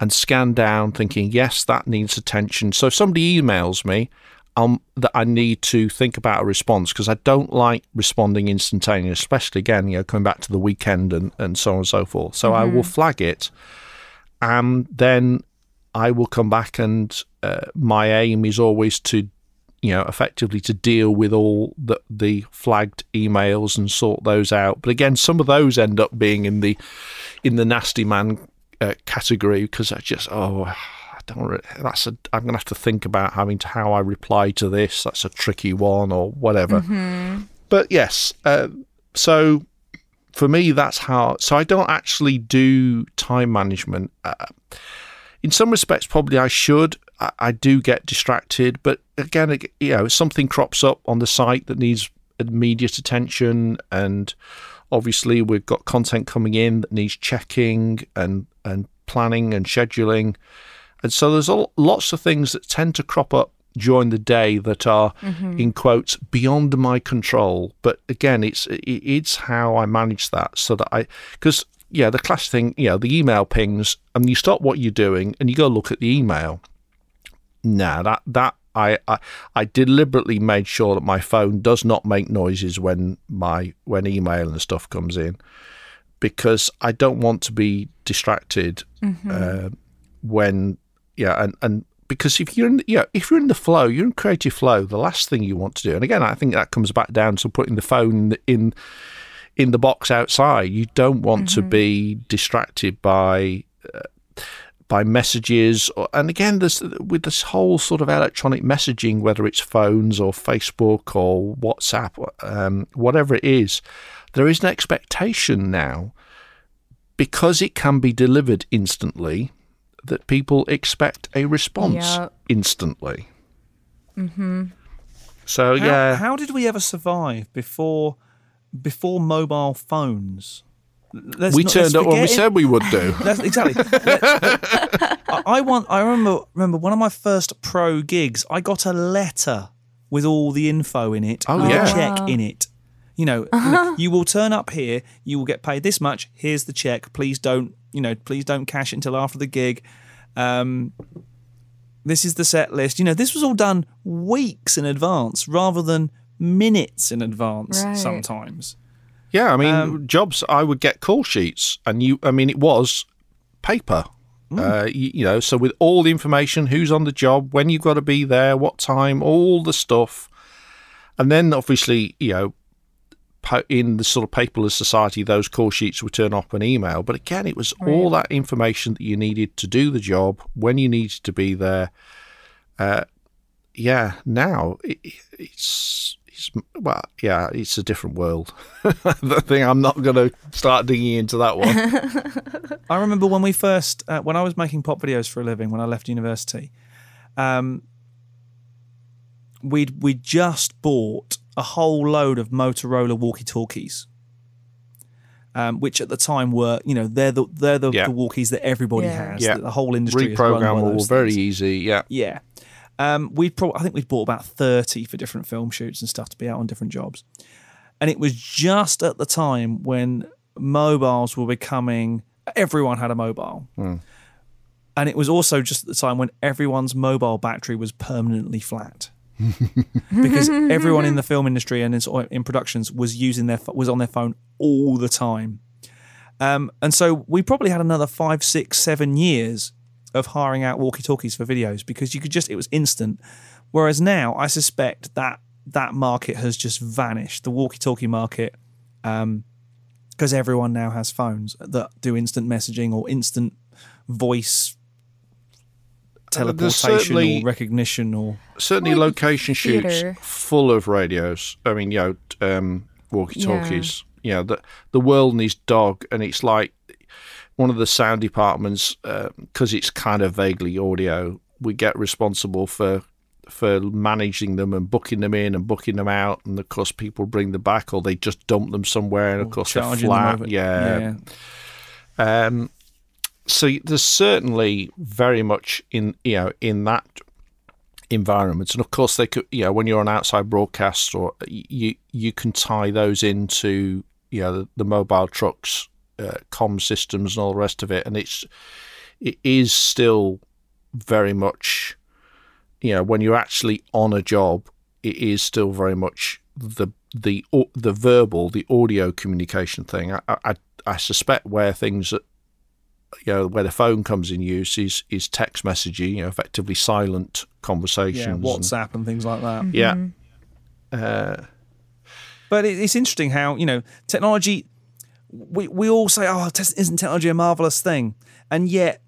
[0.01, 2.73] and scan down, thinking, yes, that needs attention.
[2.73, 4.11] So if somebody emails me,
[4.57, 9.13] um, that I need to think about a response because I don't like responding instantaneously,
[9.13, 12.05] especially again, you know, coming back to the weekend and, and so on and so
[12.07, 12.35] forth.
[12.35, 13.51] So I will flag it,
[14.41, 15.41] and then
[15.95, 19.29] I will come back and uh, my aim is always to,
[19.83, 24.81] you know, effectively to deal with all the the flagged emails and sort those out.
[24.81, 26.79] But again, some of those end up being in the
[27.45, 28.39] in the nasty man
[28.81, 30.75] uh, category because I just oh
[31.27, 34.51] don't re- that's a I'm gonna have to think about having to how I reply
[34.53, 35.05] to this.
[35.05, 36.81] That's a tricky one or whatever.
[37.69, 38.69] But yes, uh,
[39.15, 39.63] so
[40.33, 41.37] for me that's how.
[41.41, 44.13] So I don't actually do time management.
[44.25, 44.47] Uh,
[45.43, 46.97] in some respects, probably I should.
[47.21, 51.67] I, I do get distracted, but again, you know, something crops up on the site
[51.67, 54.35] that needs immediate attention, and
[54.93, 60.37] obviously we've got content coming in that needs checking and and planning and scheduling,
[61.03, 64.87] and so there's lots of things that tend to crop up during the day that
[64.87, 65.13] are
[65.59, 67.73] in quotes beyond my control.
[67.83, 72.19] But again it's it- it's how i manage that so that i because yeah the
[72.19, 75.55] classic thing you know the email pings and you stop what you're doing and you
[75.57, 76.61] go look at the email.
[77.63, 79.19] Nah that that I, I
[79.55, 84.49] I deliberately made sure that my phone does not make noises when my when email
[84.51, 85.37] and stuff comes in
[86.21, 88.85] because I don't want to be distracted
[89.31, 89.69] uh,
[90.23, 90.79] when
[91.17, 94.13] yeah and and because if you're in yeah if you're in the flow you're in
[94.13, 96.93] creative flow the last thing you want to do and again I think that comes
[96.93, 98.75] back down to putting the phone in
[99.57, 100.71] in the box outside.
[100.71, 104.01] You don't want to be distracted by uh,
[104.89, 109.59] by messages, or, and again, this with this whole sort of electronic messaging, whether it's
[109.59, 113.83] phones or Facebook or WhatsApp, um, whatever it is,
[114.35, 116.13] there is an expectation now
[117.17, 119.51] because it can be delivered instantly
[120.07, 122.33] that people expect a response Yep.
[122.49, 123.29] instantly.
[124.17, 124.65] Mm-hmm.
[125.45, 128.17] So How, yeah, how did we ever survive bore
[128.83, 130.65] before mobile phones?
[131.13, 133.13] Let's we not- turned up when we said we would do.
[133.23, 133.75] That's exactly.
[133.93, 135.87] I, I want.
[135.89, 136.41] I remember.
[136.55, 138.45] Remember one of my first pro gigs.
[138.51, 139.69] I got a letter
[140.11, 141.45] with all the info in it.
[141.49, 141.85] Oh, with yeah.
[141.91, 142.67] a check in it.
[143.17, 145.03] You know, you know, you will turn up here.
[145.25, 146.31] You will get paid this much.
[146.35, 147.13] Here's the check.
[147.13, 147.75] Please don't.
[147.93, 149.83] You know, please don't cash it until after the gig.
[150.37, 150.93] Um,
[152.05, 152.99] this is the set list.
[152.99, 157.83] You know, this was all done weeks in advance rather than minutes in advance.
[157.83, 157.91] Right.
[157.91, 158.77] Um, Sometimes.
[159.33, 160.45] Yeah, I mean, jobs.
[160.49, 162.19] I would get call sheets, and you.
[162.23, 163.05] I mean, it was
[163.63, 164.05] paper.
[164.57, 167.83] Uh, you, you know, so with all the information, who's on the job, when you've
[167.83, 170.31] got to be there, what time, all the stuff,
[171.19, 172.55] and then obviously, you know,
[173.47, 177.05] po- in the sort of paperless society, those call sheets would turn up an email.
[177.05, 180.79] But again, it was all that information that you needed to do the job when
[180.79, 181.93] you needed to be there.
[182.77, 183.05] Uh,
[183.73, 184.99] yeah, now it,
[185.39, 188.53] it's, it's well, yeah, it's a different world.
[188.83, 192.81] the thing I'm not going to start digging into that one.
[192.91, 195.71] I remember when we first, uh, when I was making pop videos for a living
[195.71, 196.73] when I left university,
[197.37, 197.83] um,
[199.63, 204.07] we'd we just bought a whole load of Motorola walkie-talkies,
[205.55, 208.07] um, which at the time were, you know, they're the they're the, Yeah.
[208.07, 209.33] the walkies that everybody Yeah.
[209.33, 209.43] has.
[209.43, 209.55] Yeah.
[209.55, 211.39] that the whole industry is run Reprogrammable, very things.
[211.63, 211.79] easy.
[211.79, 212.41] Yeah, Yeah.
[212.99, 216.29] Um, we pro- I think we'd bought about 30 for different film shoots and stuff
[216.31, 217.25] to be out on different jobs.
[218.01, 220.27] And it was just at the time when
[220.59, 222.23] mobiles were becoming,
[222.55, 223.67] everyone had a mobile.
[224.99, 229.11] And it was also just at the time when everyone's mobile battery was permanently flat.
[230.23, 233.99] because everyone in the film industry and in, in productions was using their was on
[233.99, 235.61] their phone all the time.
[236.41, 239.73] Um, and so we probably had another five, six, seven years
[240.15, 243.21] of hiring out walkie talkies for videos because you could just it was instant.
[243.71, 247.45] Whereas now, I suspect that that market has just vanished.
[247.45, 248.55] The walkie talkie market,
[249.03, 253.55] because everyone now has phones that do instant messaging or instant
[254.09, 254.77] voice
[256.39, 261.57] teleportation certainly- or recognition or certainly Like location shoots full of radios.
[261.65, 264.05] I mean, you know, um, walkie talkies.
[264.23, 264.61] You know, the
[264.93, 266.73] the world needs dog, and it's like
[267.57, 271.41] one of the sound departments because it's kind of vaguely audio.
[271.61, 273.03] We get responsible for
[273.49, 277.27] for managing them and booking them in and booking them out, and of course, people
[277.27, 280.19] bring them back or they just dump them somewhere, and of course, they're charging them
[280.19, 280.35] flat.
[280.35, 281.15] over- yeah.
[282.19, 282.71] Um,
[283.47, 287.07] so there's certainly very much in you know in that
[288.11, 291.95] environment, and of course they could you know when you're on outside broadcast or you
[292.13, 297.43] you can tie those into you know the, the mobile trucks, uh, com systems, and
[297.43, 298.45] all the rest of it, and it's
[299.21, 300.41] it is still
[300.95, 301.97] very much
[302.81, 304.69] you know when you're actually on a job,
[305.03, 310.13] it is still very much the the the verbal, the audio communication thing.
[310.13, 310.55] I I,
[310.87, 312.13] I suspect where things
[313.25, 316.75] you know where the phone comes in use is is text messaging, you know, effectively
[316.75, 318.27] silent conversations.
[318.27, 319.65] yeah, WhatsApp and things like that.
[319.75, 319.97] yeah.
[320.93, 321.45] Uh,
[322.49, 324.67] But it, it's interesting how you know technology.
[325.33, 328.15] We we all say, "Oh, isn't technology a marvelous thing?"
[328.51, 329.03] And yet,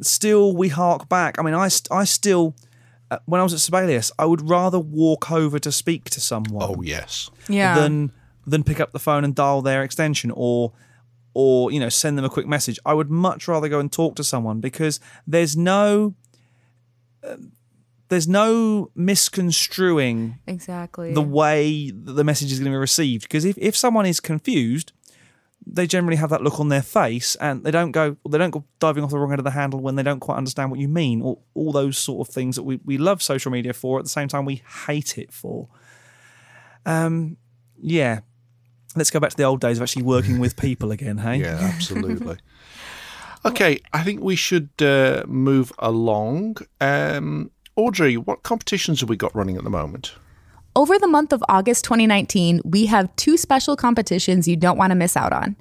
[0.00, 1.38] still we hark back.
[1.38, 2.54] I mean, I I still.
[3.10, 6.66] Uh, when I was at Sibelius, I would rather walk over to speak to someone
[6.66, 7.30] oh yes.
[7.48, 7.74] Yeah.
[7.78, 8.12] than
[8.46, 10.72] than pick up the phone and dial their extension or
[11.34, 12.78] or you know send them a quick message.
[12.86, 16.14] I would much rather go and talk to someone because there's no
[17.22, 17.36] uh,
[18.08, 21.12] there's no misconstruing exactly.
[21.12, 23.22] the way that the message is going to be received.
[23.22, 24.92] Because if, if someone is confused,
[25.66, 28.64] they generally have that look on their face and they don't go they don't go
[28.78, 30.88] diving off the wrong end of the handle when they don't quite understand what you
[30.88, 34.04] mean or all those sort of things that we, we love social media for at
[34.04, 35.68] the same time we hate it for
[36.84, 37.38] um
[37.80, 38.20] yeah
[38.96, 41.58] let's go back to the old days of actually working with people again hey Yeah,
[41.74, 42.36] absolutely.
[43.44, 46.56] okay, I think we should uh, move along.
[46.80, 50.14] Um, Audrey, what competitions have we got running at the moment?
[50.76, 54.96] Over the month of August 2019, we have two special competitions you don't want to
[54.96, 55.56] miss out on.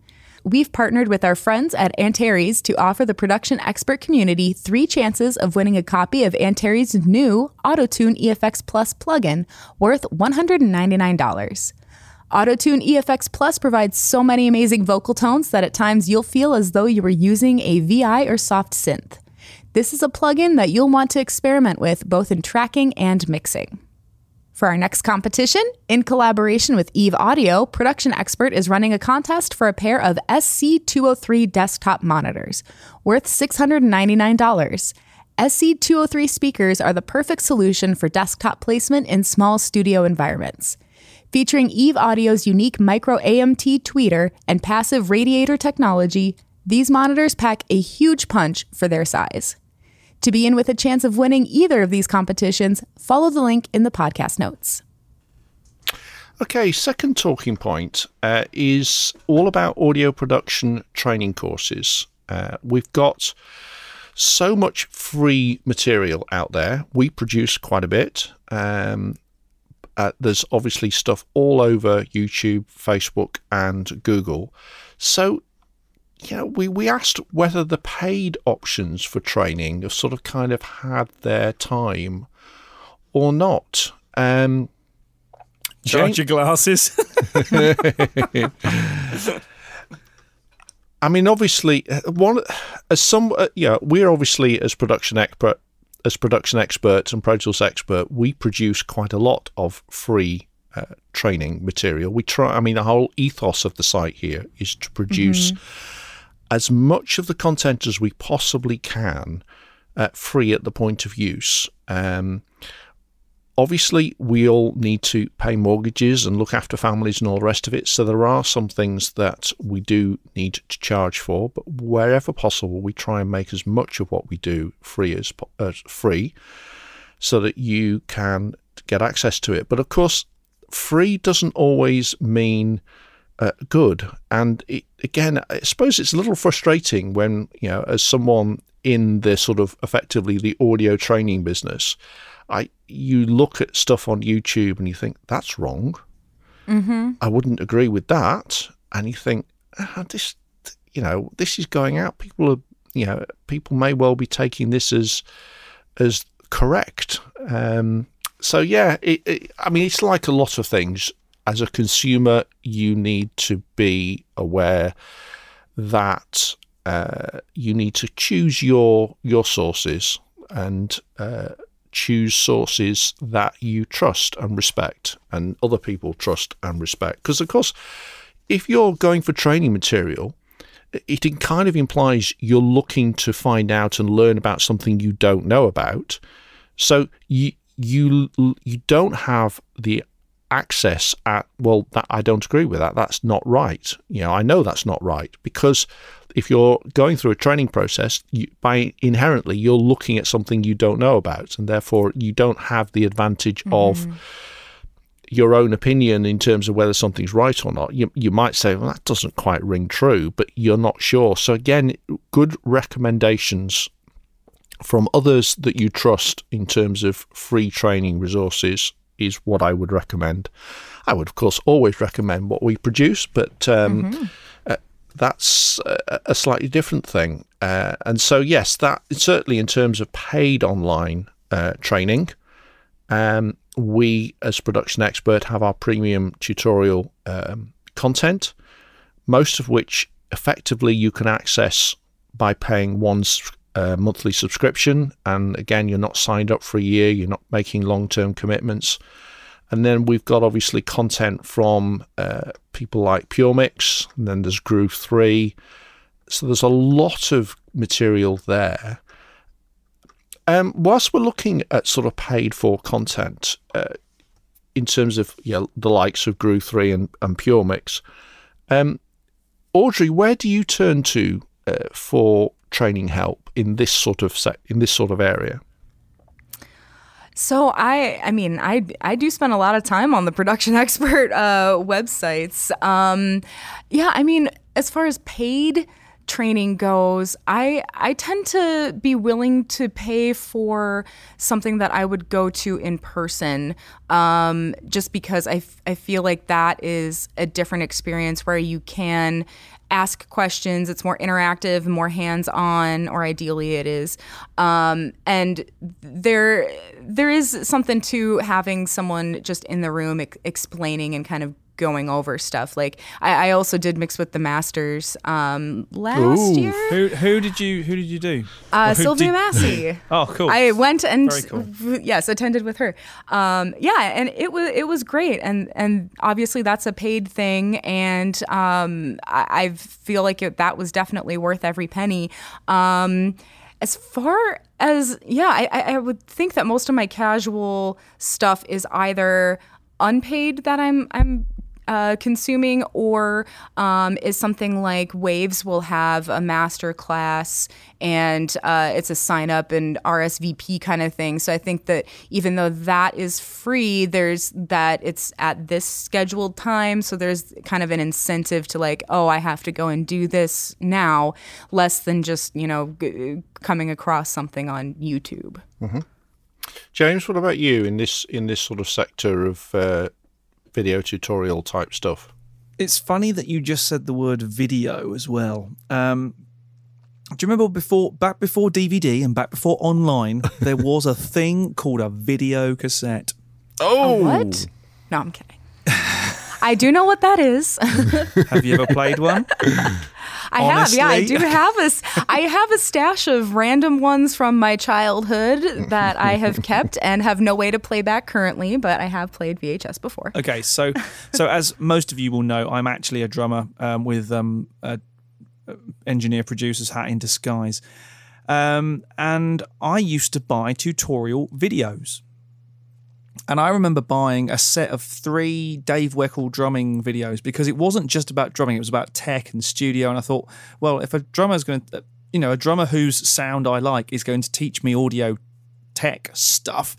[0.46, 5.38] We've partnered with our friends at Antares to offer the production expert community three chances
[5.38, 9.46] of winning a copy of Antares' new AutoTune EFX Plus plugin
[9.80, 11.74] worth $199.
[12.34, 16.72] AutoTune EFX Plus provides so many amazing vocal tones that at times you'll feel as
[16.72, 19.20] though you were using a VI or soft synth.
[19.74, 23.78] This is a plugin that you'll want to experiment with both in tracking and mixing.
[24.52, 29.54] For our next competition, in collaboration with Eve Audio, Production Expert is running a contest
[29.54, 32.64] for a pair of SC203 desktop monitors,
[33.04, 34.94] worth $699.
[35.38, 40.78] SC203 speakers are the perfect solution for desktop placement in small studio environments.
[41.34, 47.80] Featuring Eve Audio's unique micro AMT tweeter and passive radiator technology, these monitors pack a
[47.82, 49.56] huge punch for their size.
[50.22, 53.68] To be in with a chance of winning either of these competitions, follow the link
[53.74, 54.84] in the podcast notes.
[56.40, 62.06] Okay, second talking point uh, is all about audio production training courses.
[62.30, 63.34] Uh, we've got
[64.14, 66.86] so much free material out there.
[66.94, 68.32] We produce quite a bit.
[68.52, 69.16] Um,
[69.98, 74.54] uh, there's obviously stuff all over YouTube, Facebook, and Google.
[74.98, 75.44] So
[76.30, 80.52] you know, we, we asked whether the paid options for training have sort of kind
[80.52, 82.28] of had their time
[83.12, 83.92] or not.
[84.16, 84.70] Um,
[85.86, 86.98] Charge your glasses.
[91.02, 92.40] I mean, obviously, uh, one
[92.90, 95.60] as some, uh, yeah, we're obviously as production expert,
[96.06, 100.86] as production experts and Pro Tools expert, we produce quite a lot of free uh,
[101.14, 102.12] training material.
[102.12, 102.56] We try.
[102.56, 105.52] I mean, the whole ethos of the site here is to produce.
[105.52, 106.00] Mm-hmm
[106.54, 109.44] as much of the content as we possibly can
[109.98, 111.68] uh, free at the point of use.
[111.88, 112.44] Um,
[113.58, 117.68] obviously, we all need to pay mortgages and look after families and all the rest
[117.68, 117.88] of it.
[117.88, 122.82] So there are some things that we do need to charge for, but wherever possible,
[122.82, 125.32] we try and make as much of what we do free as
[125.88, 126.34] free,
[127.20, 128.54] so that you can
[128.88, 129.70] get access to it.
[129.70, 130.26] But of course,
[130.72, 132.82] free doesn't always mean
[133.40, 134.10] uh, good.
[134.30, 139.22] And it, again, I suppose it's a little frustrating when, you know, as someone in
[139.22, 141.96] the sort of effectively the audio training business,
[142.50, 145.96] I you look at stuff on YouTube and you think that's wrong.
[146.68, 147.12] Mm-hmm.
[147.22, 149.46] I wouldn't agree with that, and you think
[149.80, 150.36] oh, this,
[150.94, 152.18] you know, this is going out.
[152.18, 152.60] People are,
[152.94, 155.24] you know, people may well be taking this as
[155.98, 157.20] as correct.
[157.48, 158.08] Um,
[158.40, 161.12] so yeah, it, it, I mean, it's like a lot of things
[161.46, 164.94] as a consumer, you need to be aware
[165.76, 171.50] that uh, you need to choose your your sources and uh,
[171.94, 177.24] choose sources that you trust and respect, and other people trust and respect.
[177.24, 177.74] Because of course,
[178.50, 180.36] if you're going for training material,
[181.08, 185.46] it kind of implies you're looking to find out and learn about something you don't
[185.46, 186.20] know about.
[186.76, 188.30] So you you
[188.64, 190.04] you don't have the
[190.52, 194.44] access at well that I don't agree with that that's not right you know I
[194.44, 195.88] know that's not right because
[196.36, 200.76] if you're going through a training process you, by inherently you're looking at something you
[200.76, 203.74] don't know about and therefore you don't have the advantage mm.
[203.74, 204.08] of
[205.30, 208.76] your own opinion in terms of whether something's right or not you, you might say
[208.76, 211.94] well that doesn't quite ring true but you're not sure so again
[212.32, 213.90] good recommendations
[214.82, 219.92] from others that you trust in terms of free training resources is what I would
[219.92, 220.50] recommend.
[221.08, 224.26] I would, of course, always recommend what we produce, but um, mm-hmm.
[225.16, 225.80] Uh, that's
[226.26, 227.46] a, slightly different thing.
[227.62, 232.30] Uh, and so, yes, that certainly in terms of paid online uh, training,
[233.10, 238.54] um, we as production expert have our premium tutorial um, content,
[239.28, 241.96] most of which effectively you can access
[242.36, 245.12] by paying one's a monthly subscription.
[245.26, 249.00] And again, you're not signed up for a year, you're not making long term commitments.
[249.72, 254.94] And then we've got obviously content from uh, people like PureMix, and then there's Groove
[254.94, 255.56] 3.
[256.30, 259.00] So there's a lot of material there.
[260.48, 263.94] Um, whilst we're looking at sort of paid for content uh,
[264.76, 268.02] in terms of you know, the likes of Groove 3 and, and PureMix,
[268.70, 269.00] um,
[269.74, 274.56] Audrey, where do you turn to uh, for training help in this sort of se-
[274.68, 275.62] in this sort of area?
[277.36, 280.76] So I, I mean, I, I do spend a lot of time on the production
[280.84, 282.72] expert uh, websites.
[282.84, 283.42] Um,
[283.90, 285.88] yeah, I mean, as far as paid
[286.26, 291.06] training goes, I I tend to be willing to pay for
[291.38, 293.76] something that I would go to in person,
[294.10, 298.80] um, just because I, f- I feel like that is a different experience where you
[298.82, 299.46] can
[299.94, 300.90] ask questions.
[300.90, 304.18] It's more interactive, more hands on, or ideally it is.
[304.58, 305.64] Um, and
[306.02, 306.70] there
[307.00, 312.10] there is something to having someone just in the room explaining and kind of going
[312.10, 312.78] over stuff.
[312.78, 316.60] Like I, I also did mix with the masters um, last Ooh.
[316.60, 316.90] year.
[316.90, 318.44] Who who did you who did you do?
[318.72, 320.00] Uh, Sylvia did- Massy.
[320.12, 320.50] Oh, cool.
[320.50, 321.66] I went and cool.
[322.00, 322.94] yes, attended with her.
[323.30, 327.78] Um, yeah, and it was it was great, and and obviously that's a paid thing,
[327.80, 332.30] and um, I, I feel like it, that was definitely worth every penny.
[332.68, 333.36] Um,
[333.82, 338.64] as far as yeah, I, I I would think that most of my casual stuff
[338.70, 339.60] is either
[340.00, 341.46] unpaid that I'm I'm
[341.88, 343.46] uh, consuming, or
[343.78, 347.68] um, is something like Waves will have a master class
[348.04, 351.40] and uh, it's a sign up and RSVP kind of thing.
[351.40, 356.58] So I think that even though that is free, there's that it's at this scheduled
[356.58, 357.02] time.
[357.02, 360.28] So there's kind of an incentive to like, oh, I have to go and do
[360.28, 361.34] this now,
[361.72, 365.62] less than just, you know, g- coming across something on YouTube.
[366.92, 370.10] James, what about you in this in this sort of sector of uh,
[370.74, 372.30] video tutorial type stuff?
[372.80, 375.72] it's funny that you just said the word video as well.
[375.92, 376.34] Um,
[377.30, 381.76] do you remember before, back before DVD and back before online, there was a thing
[381.76, 383.32] called a video cassette.
[383.80, 384.66] Oh, What?
[385.12, 385.58] No, I'm kidding.
[386.66, 387.78] I do know what that is.
[388.50, 389.46] Have you ever played one?
[390.54, 391.92] I have, yeah, I do have a,
[392.30, 397.22] I have a stash of random ones from my childhood that I have kept and
[397.22, 400.32] have no way to play back currently, but I have played VHS before.
[400.36, 400.94] Okay, so
[401.34, 405.00] so as most of you will know, I'm actually a drummer um, with um, a
[405.68, 407.82] a engineer producer's hat in disguise,
[408.50, 412.22] um, and I used to buy tutorial videos.
[413.48, 418.08] And I remember buying a set of three Dave Weckl drumming videos because it wasn't
[418.08, 420.10] just about drumming; it was about tech and studio.
[420.10, 420.48] And I thought,
[420.80, 424.14] well, if a drummer's going to, uh, you know, a drummer whose sound I like
[424.14, 425.38] is going to teach me audio
[425.94, 426.96] tech stuff,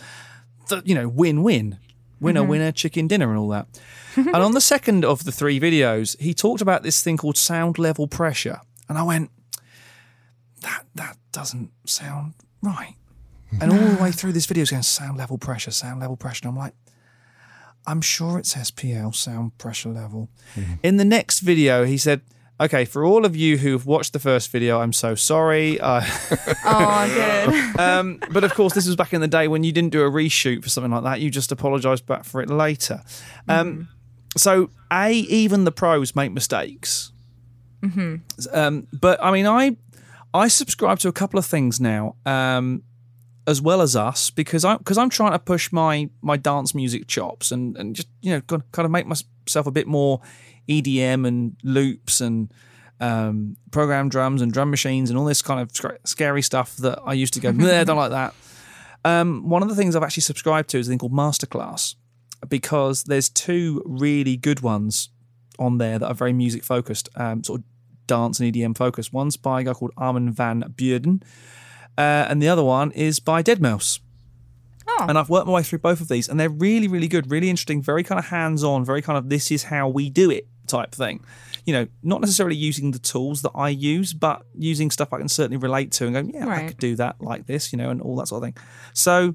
[0.68, 1.78] that you know, win-win,
[2.20, 2.50] winner, mm-hmm.
[2.50, 3.66] winner, chicken dinner, and all that.
[4.16, 7.78] and on the second of the three videos, he talked about this thing called sound
[7.78, 9.30] level pressure, and I went,
[10.60, 12.96] that that doesn't sound right.
[13.60, 16.40] And all the way through this video, is going sound level pressure, sound level pressure.
[16.48, 16.74] And I'm like,
[17.86, 20.28] I'm sure it's SPL, sound pressure level.
[20.82, 22.22] In the next video, he said,
[22.60, 25.80] Okay, for all of you who've watched the first video, I'm so sorry.
[25.80, 26.02] Uh,
[26.64, 27.80] Oh, good.
[27.80, 30.10] um, but of course, this was back in the day when you didn't do a
[30.10, 31.20] reshoot for something like that.
[31.20, 33.02] You just apologised back for it later.
[33.48, 33.88] Um,
[34.36, 37.12] So, a even the pros make mistakes.
[38.52, 39.76] Um, but I mean, I
[40.32, 42.82] I subscribe to a couple of things now, um,
[43.46, 47.06] as well as us, because I'm because I'm trying to push my my dance music
[47.06, 50.20] chops and and just you know kind of make myself a bit more
[50.68, 52.52] EDM and loops and
[53.00, 55.70] um, program drums and drum machines and all this kind of
[56.04, 58.34] scary stuff that I used to go, "Nah, I don't like that.
[59.06, 61.94] Um, one of the things I've actually subscribed to is a thing called Masterclass
[62.48, 65.10] because there's two really good ones
[65.58, 67.66] on there that are very music focused, um, sort of
[68.06, 69.12] dance and EDM focused.
[69.12, 71.22] One's by a guy called Armin van Buuren,
[71.96, 74.00] uh, and the other one is by Dead Mouse.
[74.86, 75.06] Oh.
[75.08, 77.48] And I've worked my way through both of these, and they're really, really good, really
[77.48, 80.46] interesting, very kind of hands on, very kind of this is how we do it
[80.66, 81.24] type thing.
[81.64, 85.28] You know, not necessarily using the tools that I use, but using stuff I can
[85.28, 88.02] certainly relate to and go, yeah, I could do that like this, you know, and
[88.02, 88.62] all that sort of thing.
[88.92, 89.34] So,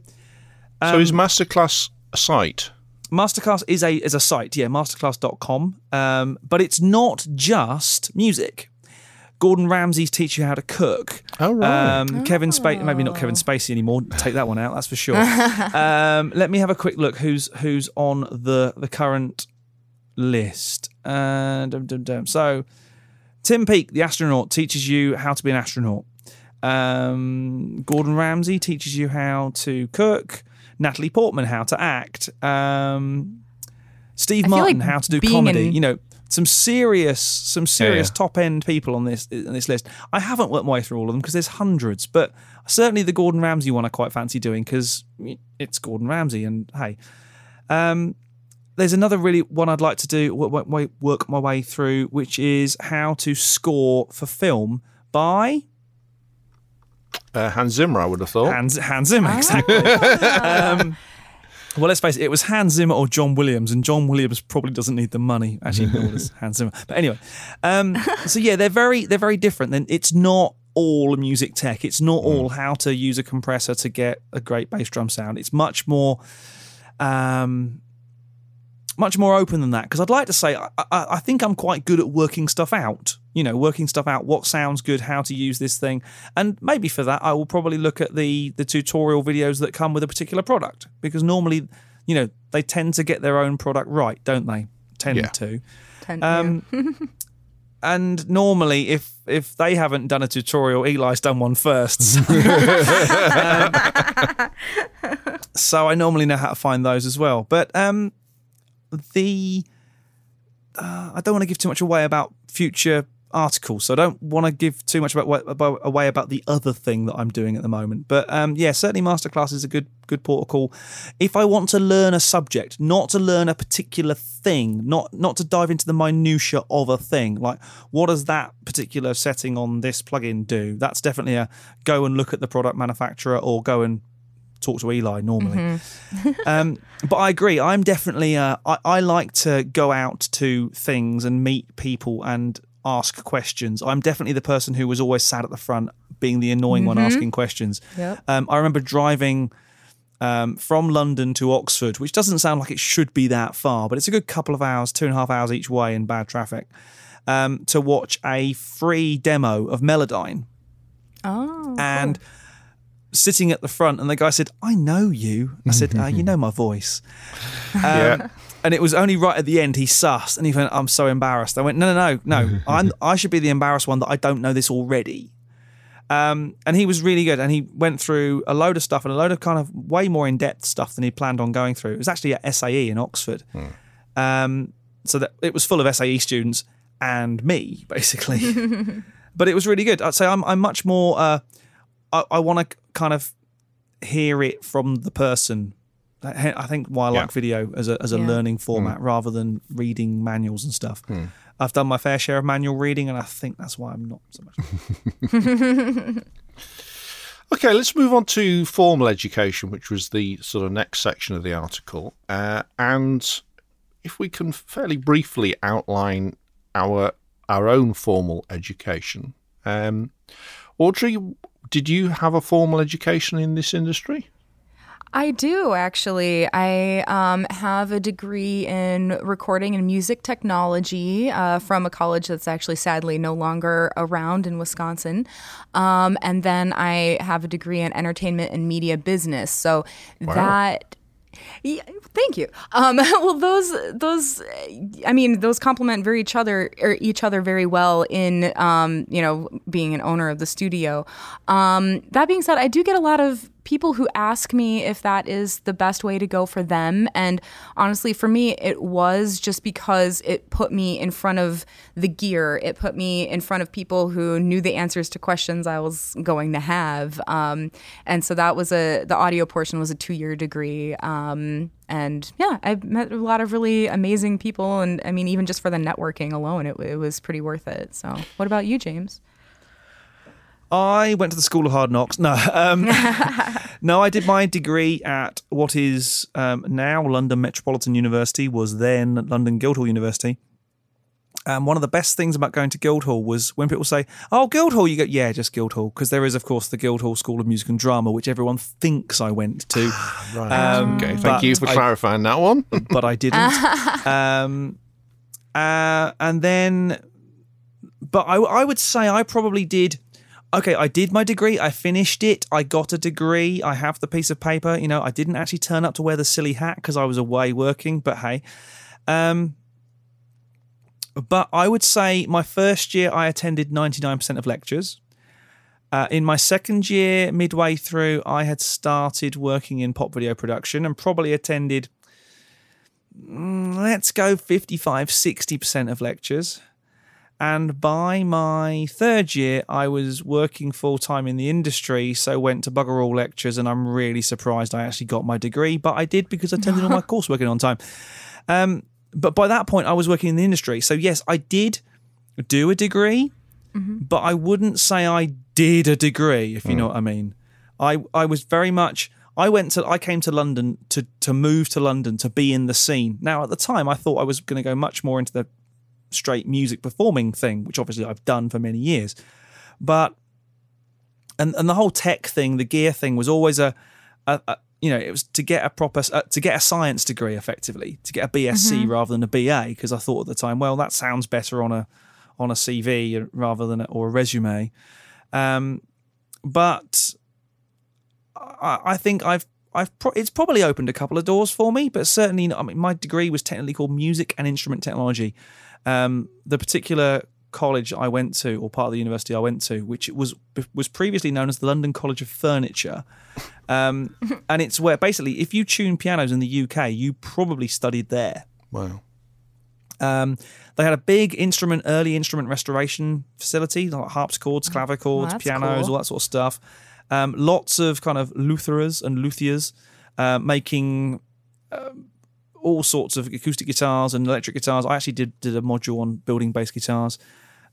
[0.84, 2.72] so is Masterclass a site?
[3.12, 5.82] Masterclass is a is a site, yeah, masterclass.com.
[5.91, 8.70] Um, but it's not just music.
[9.40, 11.24] Gordon Ramsay's teach you how to cook.
[11.40, 12.00] Oh, right.
[12.02, 14.02] Um, Kevin Spacey, maybe not Kevin Spacey anymore.
[14.18, 15.16] Take that one out, that's for sure.
[15.74, 17.18] um, let me have a quick look.
[17.18, 19.48] Who's who's on the the current
[20.18, 20.90] list?
[21.06, 22.26] Uh, dum, dum, dum.
[22.26, 22.66] So,
[23.44, 26.04] Tim Peake, the astronaut, teaches you how to be an astronaut.
[26.62, 30.44] Um, Gordon Ramsay teaches you how to cook.
[30.78, 32.30] Natalie Portman how to act.
[32.44, 33.42] Um,
[34.16, 35.68] Steve Martin like how to do comedy.
[35.68, 35.98] in- You know,
[36.30, 38.14] some serious, some serious yeah.
[38.14, 39.88] top end people on this on this list.
[40.14, 42.34] I haven't worked my way through all of them because there's hundreds, but
[42.68, 45.04] certainly the Gordon Ramsay one I quite fancy doing because
[45.58, 46.98] it's Gordon Ramsay, and hey,
[47.70, 48.16] um,
[48.76, 50.68] there's another really one I'd like to do work,
[51.30, 55.64] my way through, which is how to score for film by
[57.34, 58.54] Uh, Hans Zimmer, I would have thought.
[58.54, 59.36] Hans Hans Zimmer.
[59.36, 59.76] Exactly.
[59.76, 60.96] um,
[61.80, 64.72] well, let's face it, it was Hans Zimmer or John Williams, and John Williams probably
[64.72, 65.60] doesn't need the money.
[65.64, 66.72] Actually, nor does Hans Zimmer.
[66.88, 67.18] But anyway,
[67.64, 69.72] um, so yeah, they're very they're very different.
[69.72, 71.84] Then it's not all music tech.
[71.84, 75.38] It's not all how to use a compressor to get a great bass drum sound.
[75.38, 76.20] It's much more.
[77.00, 77.82] Um,
[79.00, 81.56] much more open than that because I'd like to say I, I, I think I'm
[81.56, 83.18] quite good at working stuff out.
[83.34, 86.02] You know, working stuff out, what sounds good, how to use this thing,
[86.36, 89.93] and maybe for that I will probably look at the the tutorial videos that come
[89.93, 91.68] with a particular product because normally,
[92.06, 94.68] you know, they tend to get their own product right, don't they?
[94.97, 95.28] tend Yeah.
[95.28, 95.62] to.
[96.02, 96.64] Ten- Um,
[97.82, 102.20] and normally, if if they haven't done a tutorial, Eli's done one first.
[102.30, 103.72] Um,
[105.56, 107.45] so I normally know how to find those as well.
[107.50, 108.12] But um,
[109.14, 109.64] the
[110.76, 114.22] uh, I don't want to give too much away about future articles, so I don't
[114.22, 117.56] want to give too much about, about away about the other thing that I'm doing
[117.56, 118.08] at the moment.
[118.08, 120.74] But um, yeah, certainly masterclass is a good good protocol.
[121.20, 125.38] If I want to learn a subject, not to learn a particular thing, not not
[125.38, 129.82] to dive into the minutia of a thing, like what does that particular setting on
[129.82, 130.76] this plugin do?
[130.76, 131.50] That's definitely a
[131.84, 134.02] go and look at the product manufacturer or go and
[134.62, 135.80] talk to Eli normally.
[136.45, 137.60] um, but I agree.
[137.60, 138.36] I'm definitely.
[138.38, 143.82] Uh, I, I like to go out to things and meet people and ask questions.
[143.82, 145.89] I'm definitely the person who was always sat at the front,
[146.20, 147.82] being the annoying one asking questions.
[147.97, 148.20] Yep.
[148.28, 149.51] Um, I remember driving.
[150.22, 153.97] Um, from London to Oxford, which doesn't sound like it should be that far, but
[153.97, 156.28] it's a good couple of hours, two and a half hours each way in bad
[156.28, 156.68] traffic,
[157.26, 160.43] um, to watch a free demo of Melodyne
[161.24, 161.74] Oh.
[161.80, 162.20] and
[163.12, 166.24] sitting at the front, and the guy said, "I know you." I said, uh, "You
[166.30, 167.01] know my voice."
[167.76, 168.28] Um, Yeah.
[168.62, 171.07] And it was only right at the end he sussed, and he went, "I'm so
[171.07, 172.60] embarrassed." I went, "No, no, no, no.
[172.68, 175.32] I'm, I should be the embarrassed one that I don't know this already."
[176.10, 179.14] Um, and he was really good, and he went through a load of stuff and
[179.14, 181.74] a load of kind of way more in depth stuff than he planned on going
[181.76, 181.93] through.
[181.93, 183.43] It was actually at SAE in Oxford,
[184.18, 184.74] um,
[185.05, 186.64] so that it was full of SAE students
[186.99, 188.41] and me basically.
[189.36, 190.01] but it was really good.
[190.01, 191.18] I'd say I'm I'm much more.
[191.18, 191.39] Uh,
[192.14, 193.32] I, I want to kind of
[194.01, 195.74] hear it from the person.
[196.24, 197.20] I I think why I Yeah.
[197.22, 198.28] like video as a as a Yeah.
[198.28, 201.01] learning format rather than reading manuals and stuff.
[201.62, 204.22] I've done my fair share of manual reading, and I think that's why I'm not
[204.32, 206.24] so much.
[207.51, 211.41] Okay, let's move on to formal education, which was the sort of next section of
[211.41, 212.14] the article.
[212.30, 213.41] Uh, and
[214.03, 216.36] if we can fairly briefly outline
[216.76, 217.14] our
[217.49, 219.34] our own formal education.
[219.66, 220.12] Um,
[220.78, 221.18] Audrey,
[221.70, 224.30] did you have a formal education in this industry?
[225.11, 226.47] I do actually.
[226.53, 232.47] I um, have a degree in recording and music technology uh, from a college that's
[232.47, 235.26] actually sadly no longer around in Wisconsin.
[235.74, 239.49] Um, and then I have a degree in entertainment and media business.
[239.49, 239.84] So
[240.20, 240.95] that.
[241.64, 242.48] Yeah, thank you.
[242.72, 244.42] Um, well, those those,
[245.06, 249.22] I mean, those complement very each other or each other very well in um, you
[249.22, 251.06] know being an owner of the studio.
[251.48, 255.03] Um, that being said, I do get a lot of people who ask me if
[255.03, 257.39] that is the best way to go for them, and
[257.78, 262.59] honestly, for me, it was just because it put me in front of the gear.
[262.63, 266.15] It put me in front of people who knew the answers to questions I was
[266.24, 267.72] going to have, um,
[268.07, 270.95] and so that was a the audio portion was a two year degree.
[270.95, 275.45] Um, and yeah, I met a lot of really amazing people, and I mean, even
[275.45, 277.93] just for the networking alone, it, it was pretty worth it.
[277.93, 279.22] So, what about you, James?
[280.72, 282.20] I went to the School of Hard Knocks.
[282.20, 282.86] No, um,
[283.82, 289.15] no, I did my degree at what is um, now London Metropolitan University, was then
[289.28, 290.38] London Guildhall University.
[291.45, 294.47] And one of the best things about going to Guildhall was when people say, "Oh,
[294.47, 297.47] Guildhall," you go, "Yeah, just Guildhall," because there is, of course, the Guildhall School of
[297.47, 299.91] Music and Drama, which everyone thinks I went to.
[300.36, 300.51] Right.
[300.51, 302.65] Um, okay, thank you for I- clarifying that one.
[302.91, 303.39] but I didn't.
[304.05, 304.78] um,
[305.55, 306.99] uh, and then,
[307.99, 309.97] but I, I would say I probably did.
[310.52, 311.60] Okay, I did my degree.
[311.60, 312.45] I finished it.
[312.52, 313.62] I got a degree.
[313.62, 314.78] I have the piece of paper.
[314.78, 317.18] You know, I didn't actually turn up to wear the silly hat because I was
[317.18, 318.00] away working.
[318.00, 318.41] But hey,
[319.08, 319.56] um,
[321.14, 325.00] but I would say my first year I attended ninety nine percent of lectures.
[325.91, 330.86] Uh, in my second year, midway through, I had started working in pop video production
[330.86, 331.89] and probably attended
[333.20, 336.62] mm, let's go 55 60% of lectures
[337.40, 342.72] and by my third year i was working full-time in the industry so went to
[342.72, 346.28] bugger all lectures and i'm really surprised i actually got my degree but i did
[346.30, 347.78] because i attended all my coursework on time.
[348.48, 348.84] Um,
[349.14, 350.82] but by that point i was working in the industry.
[350.82, 351.80] So yes i did
[352.48, 353.32] do a degree
[354.10, 355.26] but i wouldn't say i
[355.56, 357.36] did a degree if you know what i mean.
[357.80, 361.70] I i was very much I went to I came to London to to move
[361.70, 363.18] to London to be in the scene.
[363.22, 365.48] Now at the time I thought I was going to go much more into the
[366.12, 369.16] straight music performing thing, which obviously I've done for many years.
[369.80, 370.16] But
[371.38, 373.74] and and the whole tech thing, the gear thing was always a,
[374.28, 377.03] a, a you know, it was to get a proper uh, to get a science
[377.03, 380.36] degree effectively, to get a BSc rather than a BA because I thought at the
[380.36, 381.88] time, well, that sounds better on a
[382.39, 384.72] on a CV rather than a, or a resume.
[385.34, 385.82] Um,
[386.43, 387.14] but
[388.36, 391.89] I, I think I've I've pro- it's probably opened a couple of doors for me,
[391.89, 395.36] but certainly, I mean, my degree was technically called music and instrument technology.
[395.86, 399.82] Um, the particular college I went to, or part of the university I went to,
[399.82, 400.36] which was
[400.74, 403.04] was previously known as the London College of Furniture,
[403.68, 404.16] um,
[404.50, 408.46] and it's where basically, if you tune pianos in the UK, you probably studied there.
[408.72, 409.02] Wow.
[410.02, 410.38] Um,
[410.76, 415.94] they had a big instrument, early instrument restoration facility, like harpsichords, clavichords, that's pianos, cool.
[415.94, 416.60] all that sort of stuff.
[417.12, 419.74] Um, lots of kind of lutherers and luthiers
[420.18, 421.20] uh, making
[421.72, 422.09] um,
[422.62, 424.86] all sorts of acoustic guitars and electric guitars.
[424.86, 427.18] I actually did did a module on building bass guitars,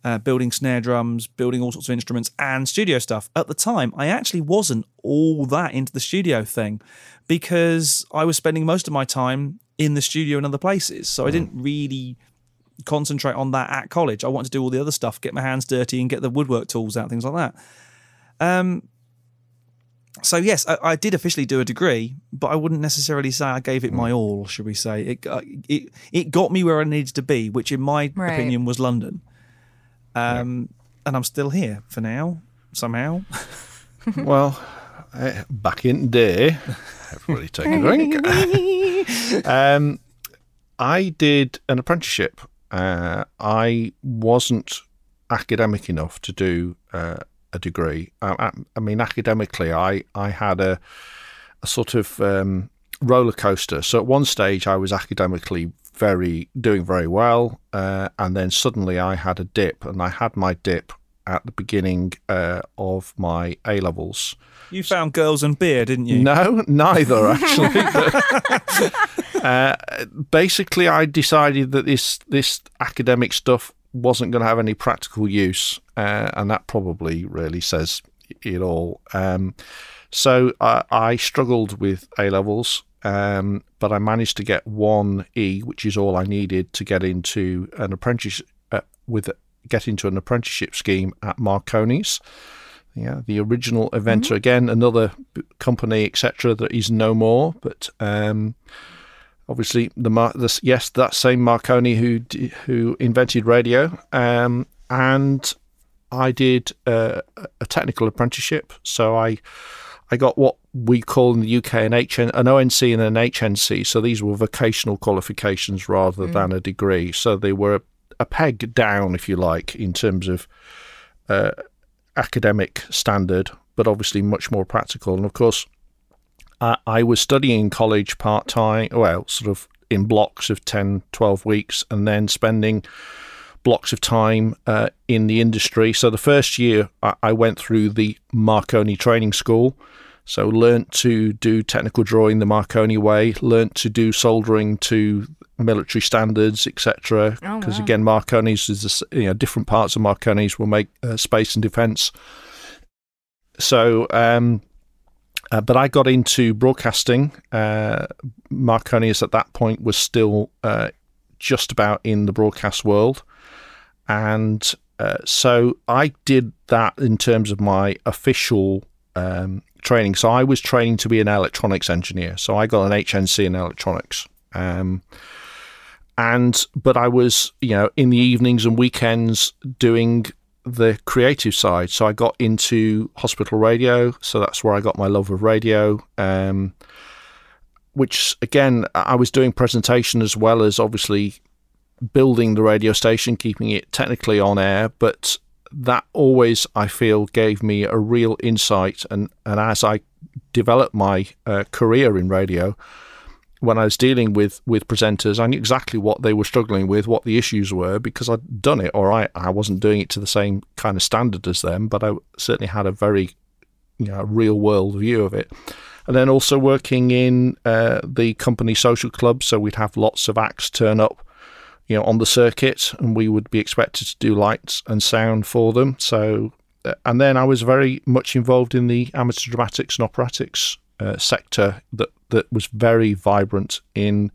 [0.05, 3.29] uh, building snare drums, building all sorts of instruments and studio stuff.
[3.35, 6.81] At the time, I actually wasn't all that into the studio thing
[7.27, 11.09] because I was spending most of my time in the studio and other places.
[11.09, 12.17] So I didn't really
[12.85, 14.25] concentrate on that at college.
[14.25, 16.31] I wanted to do all the other stuff, get my hands dirty and get the
[16.31, 17.55] woodwork tools out, things like that.
[18.39, 18.89] Um,
[20.23, 23.61] so yes, I, I did officially do a degree, but I wouldn't necessarily say I
[23.61, 24.47] gave it my all.
[24.47, 25.27] Should we say it?
[25.27, 28.33] uh, It it got me where I needed to be, which in my Right.
[28.33, 29.21] opinion was London.
[30.15, 30.71] Um,
[31.05, 32.41] and I'm still here for now.
[32.73, 33.23] Somehow,
[34.19, 34.59] well,
[35.15, 36.59] uh, back in day,
[37.13, 39.47] everybody take a drink.
[39.47, 39.99] um,
[40.79, 42.41] I did an apprenticeship.
[42.71, 44.81] Uh, I wasn't
[45.31, 47.17] academic enough to do uh,
[47.57, 48.13] a degree.
[48.23, 50.79] I, I, mean, academically, I, I had a,
[51.63, 53.83] a sort of um, roller coaster.
[53.83, 58.99] So at one stage, I was academically very doing very well, uh, and then suddenly
[58.99, 60.93] I had a dip, and I had my dip
[61.27, 64.37] at the beginning uh, of my A levels.
[64.71, 66.23] you found girls and beer, didn't you?
[66.23, 67.81] No, neither actually.
[69.43, 69.77] uh,
[70.31, 75.81] basically, I decided that this this academic stuff wasn't going to have any practical use,
[75.97, 78.03] uh, and that probably really says
[78.43, 79.01] it all.
[79.13, 79.55] Um,
[80.11, 85.61] so I, I struggled with A levels, um, but I managed to get one E,
[85.61, 88.43] which is all I needed to get into an apprentice
[88.73, 89.31] uh, with
[89.69, 92.21] get into an apprenticeship scheme at Marconi's.
[92.95, 95.13] Yeah, the original inventor again, another
[95.59, 96.55] company, etc.
[96.55, 98.55] That is no more, but um,
[99.49, 105.55] obviously the, Mar- the yes, that same Marconi who d- who invented radio, um, and
[106.13, 107.23] I did uh,
[107.61, 108.73] a technical apprenticeship.
[108.83, 109.39] So I
[110.11, 113.87] I got what we call in the UK an HN, an ONC and an HNC.
[113.87, 117.13] So these were vocational qualifications rather than a degree.
[117.13, 117.83] So they were
[118.21, 120.47] a peg down, if you like, in terms of
[121.29, 121.51] uh,
[122.17, 125.15] academic standard, but obviously much more practical.
[125.15, 125.67] And of course,
[126.61, 131.03] I, I was studying in college part time, well, sort of in blocks of 10,
[131.13, 132.85] 12 weeks, and then spending
[133.63, 135.93] blocks of time uh, in the industry.
[135.93, 139.77] So the first year I, I went through the Marconi training school.
[140.25, 145.27] So learnt to do technical drawing the Marconi way, learnt to do soldering to
[145.57, 147.39] military standards, etc.
[147.43, 147.85] Oh, Because wow.
[147.85, 152.11] again, Marconi's is you know different parts of Marconi's will make uh, space and defence.
[153.59, 154.63] So, um,
[155.51, 157.33] uh, but I got into broadcasting.
[157.53, 158.07] Uh,
[158.51, 160.91] Marconi's at that point was still uh,
[161.39, 163.23] just about in the broadcast world,
[164.09, 168.85] and uh, so I did that in terms of my official
[169.15, 170.15] um, training.
[170.15, 172.37] So I was training to be an electronics engineer.
[172.37, 174.27] So I got an HNC in electronics.
[174.55, 175.03] Um,
[176.19, 180.27] and but I was, you know, in the evenings and weekends doing
[180.67, 181.91] the creative side.
[181.91, 184.13] So I got into hospital radio.
[184.21, 186.05] So that's where I got my love of radio.
[186.19, 186.75] Um,
[187.93, 191.37] which again, I was doing presentation as well as obviously
[192.13, 195.39] building the radio station, keeping it technically on air, but
[195.73, 200.01] that always I feel gave me a real insight and, and as I
[200.53, 202.77] developed my uh, career in radio
[203.61, 207.07] when I was dealing with with presenters I knew exactly what they were struggling with
[207.07, 210.21] what the issues were because I'd done it or I, I wasn't doing it to
[210.21, 213.31] the same kind of standard as them but I certainly had a very
[213.99, 215.51] you know real world view of it
[216.07, 220.39] and then also working in uh, the company social club so we'd have lots of
[220.39, 221.27] acts turn up
[221.87, 225.47] you know, on the circuit, and we would be expected to do lights and sound
[225.47, 225.97] for them.
[225.99, 226.53] So,
[226.85, 231.17] uh, and then I was very much involved in the amateur dramatics and operatics uh,
[231.17, 234.31] sector that that was very vibrant in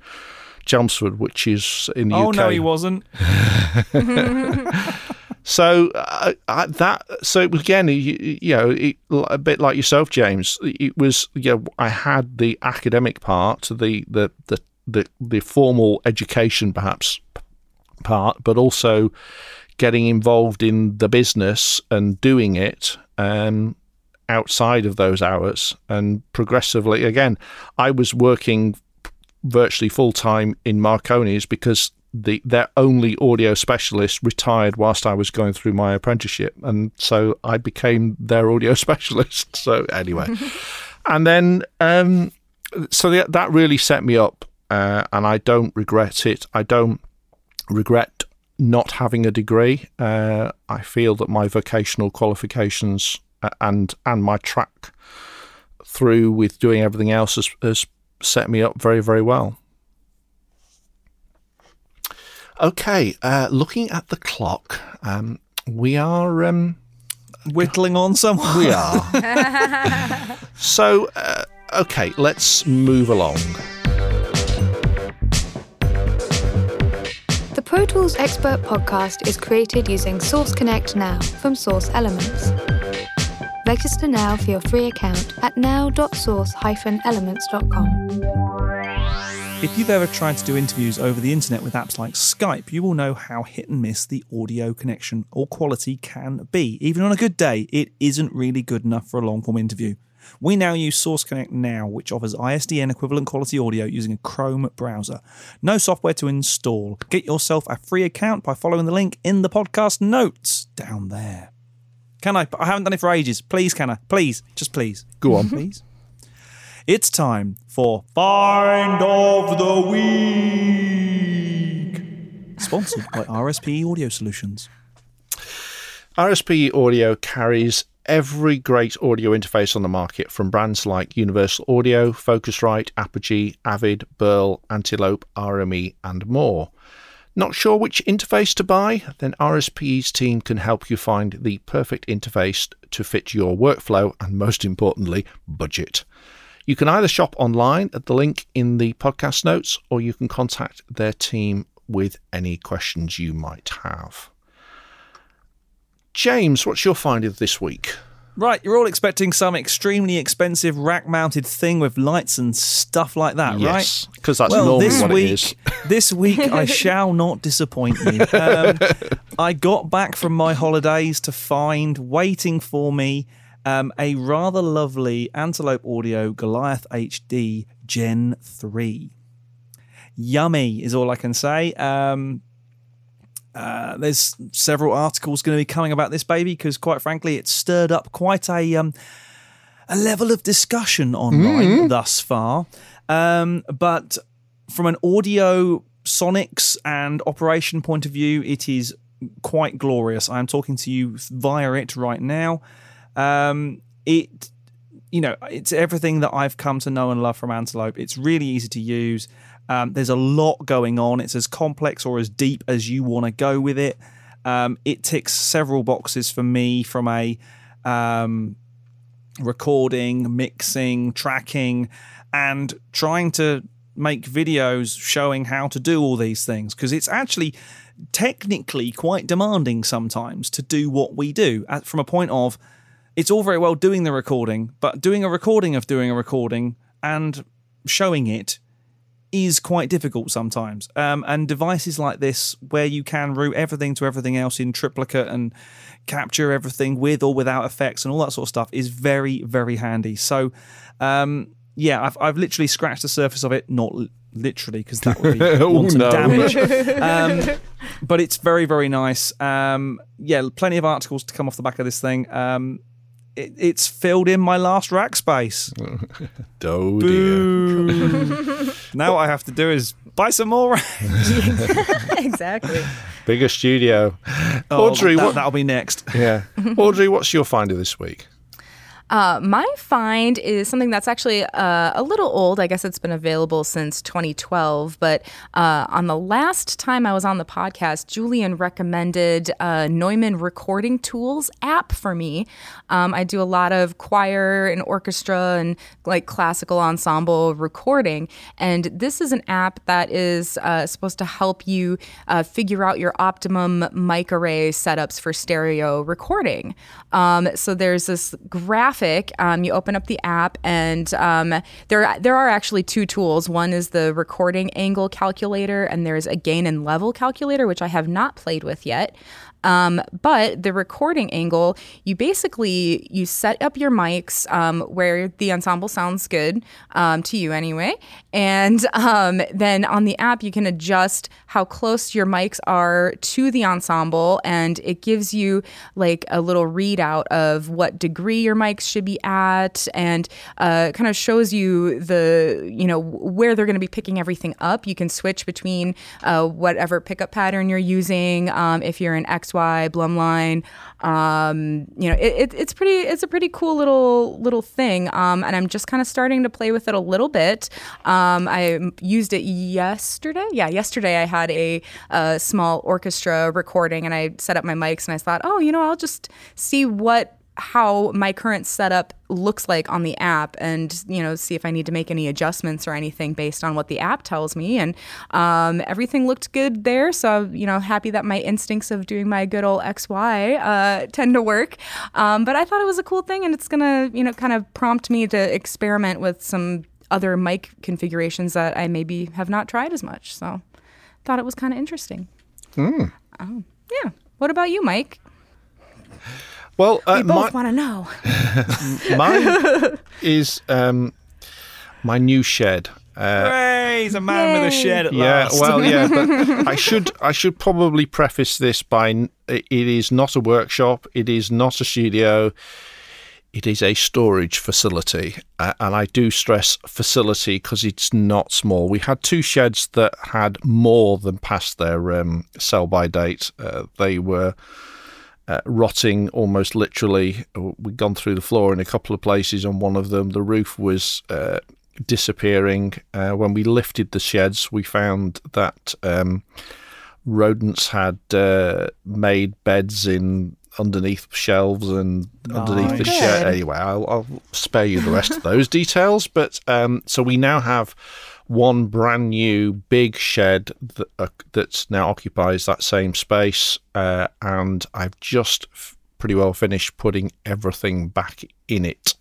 [0.66, 2.36] Chelmsford, which is in the Oh UK.
[2.36, 3.04] no, he wasn't.
[5.44, 9.76] So uh, uh, that so it was again, you, you know, it, a bit like
[9.76, 10.60] yourself, James.
[10.62, 16.02] It was you know, I had the academic part, the the the the, the formal
[16.06, 17.20] education perhaps
[18.04, 19.12] part, but also
[19.78, 22.98] getting involved in the business and doing it.
[23.18, 23.76] Um,
[24.32, 27.38] outside of those hours and progressively again
[27.78, 28.76] I was working
[29.44, 35.30] virtually full time in Marconi's because the their only audio specialist retired whilst I was
[35.30, 36.56] going through my apprenticeship.
[36.62, 39.56] And so I became their audio specialist.
[39.56, 40.28] So anyway.
[41.08, 42.32] And then um,
[42.92, 46.46] so that that really set me up uh, and I don't regret it.
[46.54, 47.02] I don't
[47.72, 48.24] regret
[48.60, 49.90] not having a degree.
[49.98, 53.18] Uh, I feel that my vocational qualifications
[53.60, 54.94] and and my track
[55.86, 57.86] through with doing everything else has, has
[58.22, 59.58] set me up very very well.
[62.62, 66.76] Okay, uh, looking at the clock, um, we are um,
[67.54, 68.56] whittling on someone.
[68.56, 70.38] We are.
[70.56, 73.38] so, uh, okay, let's move along.
[77.56, 82.52] The Pro Tools Expert podcast is created using Source Connect Now from Source Elements.
[83.68, 88.02] Register now for your free account at now.source-elements.com.
[89.64, 92.82] If you've ever tried to do interviews over the internet with apps like Skype, you
[92.82, 96.80] will know how hit and miss the audio connection or quality can be.
[96.82, 99.94] Even on a good day, it isn't really good enough for a long form interview.
[100.40, 104.68] We now use Source Connect Now, which offers ISDN equivalent quality audio using a Chrome
[104.76, 105.20] browser.
[105.62, 106.98] No software to install.
[107.10, 111.51] Get yourself a free account by following the link in the podcast notes down there.
[112.22, 112.48] Can I?
[112.60, 113.42] I haven't done it for ages.
[113.42, 113.98] Please, can I?
[114.08, 115.06] Please, just please.
[115.20, 115.46] Go on.
[115.46, 115.56] Mm-hmm.
[115.56, 115.84] Please.
[116.86, 120.02] It's time for Find of the Week.
[122.60, 124.70] Sponsored by RSP Audio Solutions.
[126.18, 132.12] RSP Audio carries every great audio interface on the market from brands like Universal Audio,
[132.12, 136.70] Focusrite, Apogee, Avid, Burl, Antelope, RME, and more.
[137.36, 139.04] Not sure which interface to buy?
[139.20, 144.38] Then RSP's team can help you find the perfect interface to fit your workflow and,
[144.38, 146.04] most importantly, budget.
[146.66, 150.28] You can either shop online at the link in the podcast notes or you can
[150.28, 154.30] contact their team with any questions you might have.
[156.14, 157.96] James, what's your finding this week?
[158.38, 163.36] Right, you're all expecting some extremely expensive rack mounted thing with lights and stuff like
[163.36, 164.16] that, yes, right?
[164.16, 165.56] Because that's well, normally this what week, it is.
[165.88, 168.26] this week, I shall not disappoint you.
[168.34, 168.78] Um,
[169.38, 173.28] I got back from my holidays to find waiting for me
[173.66, 179.12] um, a rather lovely Antelope Audio Goliath HD Gen 3.
[180.16, 181.74] Yummy is all I can say.
[181.74, 182.42] Um,
[183.54, 187.52] uh, there's several articles going to be coming about this baby because, quite frankly, it's
[187.52, 188.94] stirred up quite a um,
[189.90, 191.90] a level of discussion online mm.
[191.90, 192.66] thus far.
[193.10, 194.18] Um, but
[194.70, 198.96] from an audio, sonics, and operation point of view, it is
[199.42, 200.30] quite glorious.
[200.30, 202.62] I am talking to you via it right now.
[203.16, 204.50] Um, it,
[205.12, 208.00] you know, it's everything that I've come to know and love from Antelope.
[208.00, 209.28] It's really easy to use.
[209.70, 211.20] Um, there's a lot going on.
[211.20, 213.98] It's as complex or as deep as you want to go with it.
[214.44, 217.38] Um, it ticks several boxes for me from a
[217.86, 218.56] um,
[219.40, 221.90] recording, mixing, tracking,
[222.34, 223.64] and trying to
[223.96, 227.54] make videos showing how to do all these things because it's actually
[228.12, 232.58] technically quite demanding sometimes to do what we do from a point of
[233.16, 236.78] it's all very well doing the recording, but doing a recording of doing a recording
[237.04, 237.44] and
[237.86, 238.60] showing it
[239.32, 240.88] is quite difficult sometimes.
[240.96, 245.28] Um, and devices like this, where you can route everything to everything else in triplicate
[245.28, 245.54] and
[246.06, 249.78] capture everything with or without effects and all that sort of stuff, is very, very
[249.78, 250.16] handy.
[250.16, 250.52] So,
[251.00, 253.94] um, yeah, I've, I've literally scratched the surface of it, not
[254.34, 256.12] literally, because that would be oh, no.
[256.12, 256.56] damage.
[257.02, 257.58] Um,
[258.02, 259.34] but it's very, very nice.
[259.40, 262.30] Um, yeah, plenty of articles to come off the back of this thing.
[263.36, 265.72] It, it's filled in my last rack space.
[266.64, 268.74] oh dear.
[268.94, 271.02] now what I have to do is buy some more racks.
[272.18, 272.84] exactly.
[273.26, 274.18] Bigger studio.
[274.70, 275.36] Oh, Audrey, that, what?
[275.36, 276.04] that'll be next.
[276.14, 276.44] Yeah.
[276.78, 278.28] Audrey, what's your finder this week?
[279.12, 282.62] Uh, my find is something that's actually uh, a little old.
[282.62, 284.98] I guess it's been available since 2012.
[285.02, 290.38] But uh, on the last time I was on the podcast, Julian recommended uh, Neumann
[290.38, 292.48] Recording Tools app for me.
[292.90, 298.30] Um, I do a lot of choir and orchestra and like classical ensemble recording.
[298.60, 301.98] And this is an app that is uh, supposed to help you
[302.46, 306.76] figure out your optimum mic array setups for stereo recording.
[307.12, 309.01] Um, so there's this graphic
[309.40, 311.54] Um, you open up the app, and um,
[311.88, 313.50] there there are actually two tools.
[313.50, 317.88] One is the recording angle calculator, and there's a gain and level calculator, which I
[317.88, 319.16] have not played with yet.
[319.64, 325.52] Um, but the recording angle, you basically you set up your mics um, where the
[325.52, 327.96] ensemble sounds good um, to you anyway,
[328.34, 333.52] and um, then on the app you can adjust how close your mics are to
[333.52, 335.62] the ensemble, and it gives you
[335.96, 341.08] like a little readout of what degree your mics should be at, and uh, kind
[341.08, 344.88] of shows you the you know where they're going to be picking everything up.
[344.88, 348.50] You can switch between uh, whatever pickup pattern you're using.
[348.50, 350.64] Um, if you're in XY Blumlein,
[351.06, 353.08] um, you know it, it, it's pretty.
[353.08, 356.50] It's a pretty cool little little thing, um, and I'm just kind of starting to
[356.50, 357.70] play with it a little bit.
[358.06, 360.46] Um, I used it yesterday.
[360.52, 365.08] Yeah, yesterday I had a, a small orchestra recording, and I set up my mics,
[365.08, 369.68] and I thought, oh, you know, I'll just see what how my current setup looks
[369.68, 372.88] like on the app and you know see if i need to make any adjustments
[372.88, 374.78] or anything based on what the app tells me.
[374.78, 374.96] And
[375.32, 377.12] um, everything looked good there.
[377.12, 381.34] So you know happy that my instincts of doing my good old xy uh, tend
[381.34, 381.78] to work.
[382.16, 384.54] Um, but i thought it was a cool thing and it's gonna you know kind
[384.54, 389.68] of prompt me to experiment with some other mic configurations that i maybe have not
[389.68, 390.34] tried as much.
[390.34, 390.62] So
[391.26, 392.28] thought it was kind of interesting.
[392.76, 393.12] Mm.
[393.40, 393.64] oh
[394.04, 394.12] yeah.
[394.38, 395.20] What about you mike
[396.78, 398.08] Well, uh, we both want to know
[399.18, 401.14] mine is um,
[402.04, 402.90] my new shed.
[403.16, 404.04] Uh, Hooray!
[404.04, 405.54] He's a man with a shed at last.
[405.54, 405.62] yeah, last.
[405.62, 410.36] well, yeah, but I should I should probably preface this by n- it is not
[410.36, 412.52] a workshop, it is not a studio,
[413.54, 418.88] it is a storage facility, uh, and I do stress facility because it's not small.
[418.90, 423.52] We had two sheds that had more than past their um, sell by date.
[423.60, 424.56] Uh, they were.
[425.52, 427.46] Uh, rotting almost literally.
[427.56, 430.30] We'd gone through the floor in a couple of places on one of them.
[430.30, 431.60] The roof was uh,
[432.06, 432.94] disappearing.
[433.14, 436.44] Uh, when we lifted the sheds, we found that um,
[437.26, 443.46] rodents had uh, made beds in underneath shelves and underneath the shed.
[443.46, 446.28] Anyway, I'll, I'll spare you the rest of those details.
[446.28, 447.94] But um, so we now have
[448.52, 454.86] one brand new big shed that uh, that now occupies that same space, uh, and
[454.94, 459.16] I've just f- pretty well finished putting everything back in it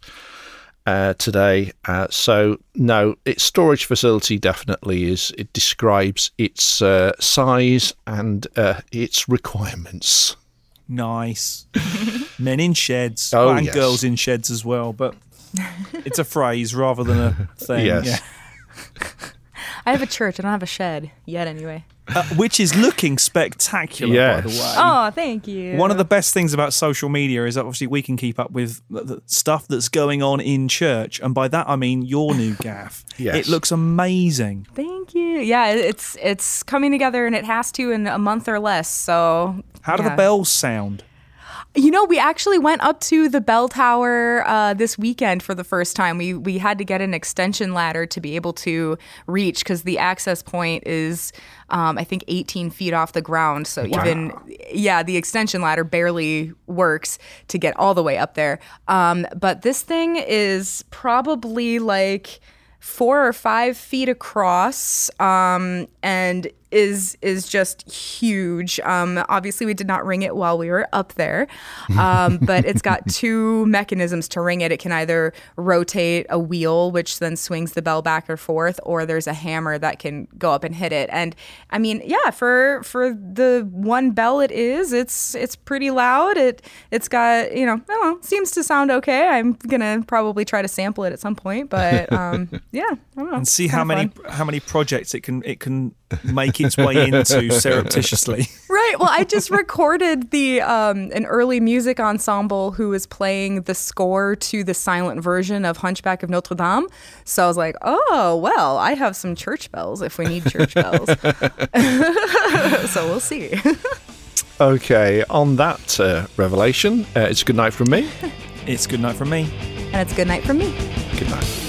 [0.85, 1.70] uh, today.
[1.85, 5.33] Uh, so no, its storage facility definitely is.
[5.39, 10.35] It describes its uh, size and uh, its requirements.
[10.89, 11.66] Nice.
[12.41, 13.33] Men in sheds.
[13.33, 13.74] Oh, and yes.
[13.76, 15.14] girls in sheds as well, but
[16.05, 17.87] it's a phrase rather than a thing.
[17.91, 18.07] Yes.
[18.07, 18.18] Yeah.
[19.87, 20.39] I have a church.
[20.39, 21.85] I don't have a shed yet, anyway.
[22.15, 24.75] Uh, which is looking spectacular, by the way.
[24.77, 25.77] Oh, thank you.
[25.77, 28.51] One of the best things about social media is that obviously we can keep up
[28.51, 32.35] with the, the stuff that's going on in church, and by that I mean your
[32.35, 33.05] new gaff.
[33.17, 33.37] Yes.
[33.37, 34.67] It looks amazing.
[34.75, 35.39] Thank you.
[35.39, 38.89] Yeah, it's it's coming together, and it has to in a month or less.
[38.89, 40.11] So, How do yeah.
[40.11, 41.05] the bells sound?
[41.77, 45.62] You know, we actually went up to the bell tower uh, this weekend for the
[45.62, 46.18] first time.
[46.18, 48.99] We we had to get an extension ladder to be able to
[49.29, 51.33] reach because the access point is,
[51.68, 53.68] um, I think, 18 feet off the ground.
[53.68, 54.33] So even
[54.73, 57.18] yeah, the extension ladder barely works
[57.49, 58.59] to get all the way up there.
[58.89, 62.41] Um, but this thing is probably like
[62.81, 68.79] four or five feet across um, and is is just huge.
[68.81, 71.49] Um, obviously, we did not ring it while we were up there,
[71.99, 74.73] um, but it's got two mechanisms to ring it.
[74.73, 79.05] It can either rotate a wheel, which then swings the bell back or forth, or
[79.07, 81.09] there's a hammer that can go up and hit it.
[81.12, 81.35] And
[81.71, 86.37] I mean, yeah, for for the one bell it is, it's it's pretty loud.
[86.37, 89.29] It it's got you know, I don't know, seems to sound okay.
[89.29, 93.31] I'm gonna probably try to sample it at some point, but um, yeah, I don't
[93.31, 93.37] know.
[93.39, 94.31] And see how many fun.
[94.31, 95.95] how many projects it can it can
[96.25, 98.49] make its way into surreptitiously.
[98.69, 98.95] Right.
[98.99, 104.37] Well, I just recorded the um, an early music ensemble who was playing the score
[104.37, 106.87] to the silent version of Hunchback of Notre Dame.
[107.25, 110.75] So I was like, oh well, I have some church bells if we need church
[110.75, 111.09] bells.
[112.91, 113.59] so we'll see.
[114.61, 118.11] Okay, on that uh, revelation, uh, it's good night from me.
[118.67, 119.51] It's good night from me.
[119.93, 120.75] and it's good night from me.
[121.19, 121.60] Good night.